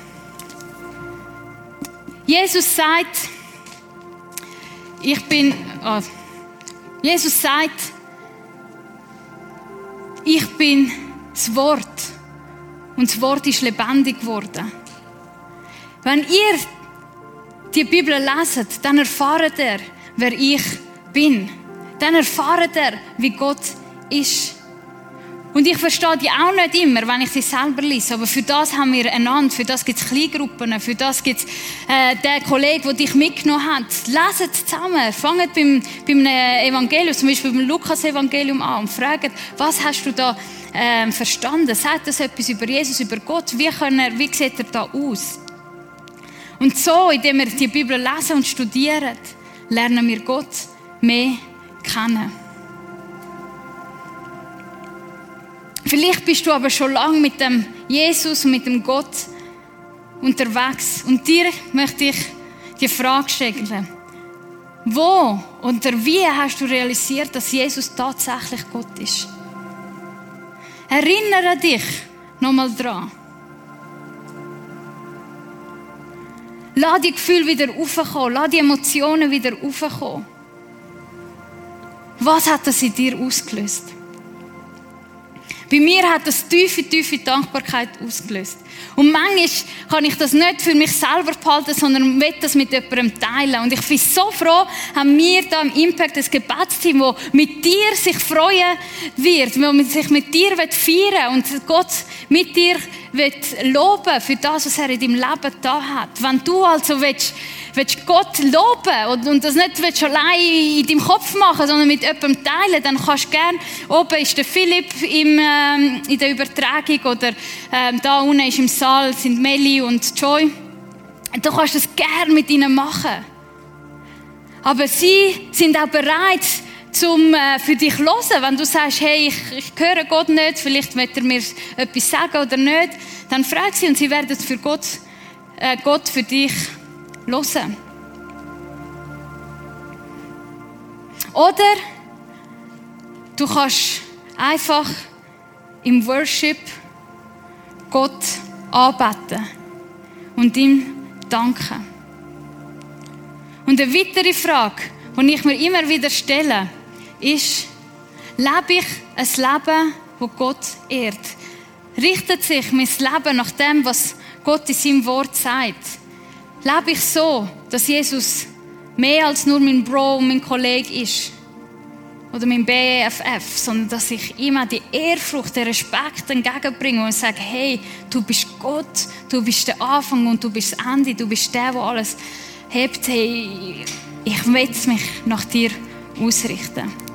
Jesus 2.25 2.75
sagt, 2.75 3.29
ich 5.01 5.21
bin, 5.25 5.53
oh, 5.84 5.99
Jesus 7.01 7.41
sagt, 7.41 7.91
ich 10.25 10.47
bin 10.57 10.91
das 11.34 11.53
Wort. 11.55 11.88
Und 12.95 13.10
das 13.10 13.19
Wort 13.21 13.47
ist 13.47 13.62
lebendig 13.62 14.19
geworden. 14.19 14.71
Wenn 16.03 16.19
ihr 16.19 16.60
die 17.73 17.84
Bibel 17.84 18.15
lesen, 18.15 18.67
dann 18.81 18.97
erfahrt 18.97 19.57
er, 19.60 19.79
wer 20.17 20.34
ich 20.34 20.63
bin. 21.13 21.49
Dann 21.99 22.15
erfahrt 22.15 22.75
er, 22.75 22.93
wie 23.17 23.29
Gott 23.31 23.62
ist. 24.10 24.61
Und 25.54 25.68
ich 25.68 25.78
verstehe 25.78 26.18
die 26.18 26.30
auch 26.30 26.54
nicht 26.54 26.82
immer, 26.82 27.06
wenn 27.08 27.22
ich 27.22 27.32
sie 27.32 27.42
selber 27.42 27.82
lese. 27.82 28.14
Aber 28.14 28.26
für 28.26 28.42
das 28.42 28.72
haben 28.74 28.94
wir 28.94 29.12
einander, 29.12 29.54
für 29.54 29.66
das 29.66 29.84
gibt 29.84 30.00
es 30.00 30.08
Kleingruppen, 30.08 30.80
für 30.80 30.96
das 30.96 31.22
gibt 31.22 31.42
es 31.42 31.46
äh, 31.46 32.16
den 32.16 32.44
Kollegen, 32.48 32.84
der 32.84 32.94
dich 32.94 33.14
mitgenommen 33.16 33.66
hat. 33.66 34.08
Leset 34.08 34.56
zusammen, 34.56 35.12
fangt 35.12 35.54
beim, 35.54 35.82
beim 36.08 36.26
Evangelium, 36.26 37.14
zum 37.14 37.28
Beispiel 37.28 37.52
beim 37.52 37.68
Lukas-Evangelium 37.68 38.62
an 38.62 38.82
und 38.82 38.90
fragt, 38.90 39.32
was 39.58 39.84
hast 39.84 40.06
du 40.06 40.14
da 40.14 40.38
äh, 40.74 41.12
verstanden? 41.12 41.76
Sagt 41.76 42.08
das 42.08 42.22
etwas 42.22 42.48
über 42.48 42.66
Jesus, 42.66 43.02
über 43.02 43.18
Gott? 43.18 43.58
Wie, 43.58 43.68
kann 43.68 44.00
er, 44.00 44.18
wie 44.18 44.34
sieht 44.34 44.58
er 44.58 44.66
da 44.66 44.84
aus? 44.84 45.40
Und 46.60 46.78
so, 46.78 47.10
indem 47.10 47.40
wir 47.40 47.48
die 47.48 47.68
Bibel 47.68 47.98
lesen 47.98 48.38
und 48.38 48.48
studieren, 48.48 49.18
lernen 49.68 50.08
wir 50.08 50.20
Gott 50.22 50.48
mehr 51.02 51.34
kennen. 51.84 52.40
Vielleicht 55.86 56.26
bist 56.26 56.46
du 56.46 56.52
aber 56.52 56.70
schon 56.70 56.94
lange 56.94 57.20
mit 57.20 57.39
dem 57.39 57.65
Jesus 57.88 58.46
und 58.46 58.52
mit 58.52 58.65
dem 58.65 58.84
Gott 58.84 59.28
unterwegs. 60.22 61.04
Und 61.08 61.28
dir 61.28 61.50
möchte 61.74 62.06
ich 62.06 62.17
die 62.80 62.88
Frage 62.88 63.30
stellen. 63.30 63.88
Wo 64.86 65.39
oder 65.62 65.94
wie 66.06 66.26
hast 66.26 66.60
du 66.62 66.65
realisiert, 66.65 67.36
dass 67.36 67.52
Jesus 67.52 67.94
tatsächlich 67.96 68.62
Gott 68.72 68.98
ist? 69.00 69.28
Erinnere 70.89 71.58
dich 71.62 71.84
nochmal 72.39 72.72
dran. 72.76 73.12
Lass 76.76 77.02
die 77.02 77.12
Gefühle 77.12 77.46
wieder 77.48 77.67
aufkommen. 77.78 78.34
Lass 78.34 78.50
die 78.50 78.60
Emotionen 78.60 79.30
wieder 79.30 79.52
aufkommen. 79.62 80.26
Was 82.20 82.50
hat 82.50 82.65
das 82.65 82.82
in 82.82 82.94
dir 82.94 83.17
ausgelöst? 83.17 83.94
Bei 85.71 85.79
mir 85.79 86.03
hat 86.03 86.27
das 86.27 86.45
tiefe, 86.49 86.84
tiefe 86.84 87.17
Dankbarkeit 87.19 87.89
ausgelöst. 88.05 88.57
Und 88.97 89.09
manchmal 89.09 89.47
kann 89.89 90.03
ich 90.03 90.17
das 90.17 90.34
nicht 90.34 90.61
für 90.61 90.76
mich 90.76 90.91
selber 90.91 91.32
behalten, 91.41 91.74
sondern 91.74 92.19
will 92.19 92.34
das 92.41 92.55
mit 92.55 92.74
jemandem 92.74 93.17
teilen. 93.17 93.61
Und 93.61 93.72
ich 93.72 93.82
bin 93.88 93.97
so 93.97 94.30
froh, 94.32 94.67
haben 94.93 95.17
wir 95.17 95.43
da 95.43 95.61
im 95.61 95.74
Impact 95.74 96.17
ein 96.17 96.26
Gebetsteam, 96.30 96.99
das 96.99 97.15
mit 97.32 97.63
dir 97.63 97.95
sich 97.95 98.17
freuen 98.17 98.78
wird, 99.15 99.55
das 99.55 99.93
sich 99.93 100.09
mit 100.09 100.34
dir 100.34 100.57
feiern 100.57 100.72
will 100.86 101.36
und 101.36 101.65
Gott 101.65 101.88
mit 102.28 102.53
dir 102.53 102.76
will 103.13 103.32
loben 103.63 104.19
für 104.19 104.36
das, 104.36 104.65
was 104.65 104.78
er 104.78 104.89
in 104.89 104.99
deinem 104.99 105.15
Leben 105.15 105.55
da 105.61 105.82
hat. 105.82 106.22
Wenn 106.22 106.43
du 106.43 106.63
also 106.63 106.99
willst, 106.99 107.34
willst 107.74 108.05
Gott 108.05 108.39
loben 108.39 109.11
und, 109.11 109.28
und 109.28 109.43
das 109.43 109.55
nicht 109.55 109.82
willst 109.82 110.03
allein 110.03 110.39
in 110.39 110.86
deinem 110.86 110.99
Kopf 110.99 111.36
machen, 111.36 111.67
sondern 111.67 111.88
mit 111.88 112.01
jemandem 112.01 112.43
teilen, 112.43 112.84
dann 112.84 112.97
kannst 112.97 113.26
du 113.26 113.30
gerne, 113.30 113.59
oben 113.88 114.19
ist 114.19 114.38
der 114.38 114.45
Philipp 114.45 115.01
im, 115.01 115.39
ähm, 115.39 116.01
in 116.07 116.19
der 116.19 116.32
Übertragung 116.32 116.99
oder 117.05 117.30
ähm, 117.72 117.99
da 118.01 118.22
unten 118.22 118.47
ist 118.47 118.59
im 118.59 118.67
Saal 118.67 119.13
sind 119.13 119.41
Melly 119.41 119.82
und 119.82 120.19
Joy. 120.19 120.51
Du 121.41 121.49
kannst 121.49 121.76
das 121.76 121.88
gerne 121.95 122.34
mit 122.34 122.49
ihnen 122.49 122.76
machen. 122.76 123.26
Aber 124.63 124.88
sie 124.88 125.47
sind 125.51 125.78
auch 125.78 125.88
bereit, 125.88 126.45
zum 126.91 127.34
äh, 127.34 127.57
für 127.59 127.76
dich 127.76 127.97
hören. 127.97 128.41
Wenn 128.41 128.57
du 128.57 128.65
sagst, 128.65 129.01
hey, 129.01 129.28
ich, 129.28 129.57
ich 129.57 129.72
höre 129.78 130.03
Gott 130.05 130.30
nicht, 130.30 130.59
vielleicht 130.59 130.95
wird 130.95 131.15
er 131.15 131.24
mir 131.24 131.41
etwas 131.78 132.09
sagen 132.09 132.38
oder 132.38 132.57
nicht, 132.57 132.91
dann 133.30 133.43
frag 133.43 133.74
sie 133.74 133.88
und 133.88 133.97
sie 133.97 134.09
werden 134.09 134.36
für 134.36 134.57
Gott, 134.57 134.86
äh, 135.57 135.78
Gott 135.84 136.09
für 136.09 136.24
dich 136.24 136.51
hören. 137.28 137.78
Oder 141.34 141.76
du 143.36 143.47
kannst 143.47 144.01
einfach 144.38 144.89
im 145.84 146.05
Worship 146.05 146.57
Gott 147.89 148.24
anbeten 148.72 149.47
und 150.36 150.55
ihm 150.57 150.86
danken. 151.30 151.86
Und 153.65 153.80
eine 153.80 153.93
weitere 153.93 154.34
Frage, 154.34 154.82
die 155.17 155.34
ich 155.34 155.45
mir 155.45 155.57
immer 155.59 155.88
wieder 155.88 156.09
stelle, 156.09 156.69
ist, 157.19 157.67
lebe 158.38 158.74
ich 158.80 158.86
ein 159.15 159.28
Leben, 159.38 159.93
wo 160.19 160.28
Gott 160.28 160.65
ehrt? 160.89 161.19
Richtet 161.97 162.43
sich 162.43 162.72
mein 162.72 162.88
Leben 162.99 163.38
nach 163.38 163.51
dem, 163.51 163.86
was 163.86 164.15
Gott 164.43 164.67
in 164.69 164.76
seinem 164.76 165.05
Wort 165.05 165.36
sagt? 165.36 166.01
Lebe 166.64 166.91
ich 166.91 167.01
so, 167.01 167.47
dass 167.70 167.88
Jesus 167.88 168.45
mehr 168.95 169.26
als 169.26 169.45
nur 169.47 169.59
mein 169.59 169.84
Bro 169.84 170.18
und 170.18 170.28
mein 170.28 170.41
Kollege 170.41 170.93
ist? 170.93 171.32
Oder 172.32 172.45
mein 172.45 172.66
BFF, 172.66 173.57
sondern 173.57 173.89
dass 173.89 174.12
ich 174.12 174.39
immer 174.39 174.66
die 174.66 174.82
Ehrfurcht, 174.91 175.55
den 175.55 175.68
Respekt 175.68 176.30
entgegenbringe 176.30 177.03
und 177.03 177.14
sage, 177.14 177.39
hey, 177.39 177.80
du 178.09 178.22
bist 178.22 178.47
Gott, 178.59 179.07
du 179.28 179.43
bist 179.43 179.68
der 179.68 179.82
Anfang 179.82 180.28
und 180.28 180.41
du 180.41 180.49
bist 180.49 180.74
das 180.74 180.86
Ende, 180.86 181.14
du 181.14 181.28
bist 181.28 181.53
der, 181.53 181.74
der 181.74 181.82
alles 181.82 182.16
hebt. 182.70 183.05
Hey, 183.07 183.84
ich 184.24 184.45
will 184.45 184.53
mich 184.53 185.01
nach 185.26 185.43
dir 185.45 185.72
ausrichten. 186.22 187.11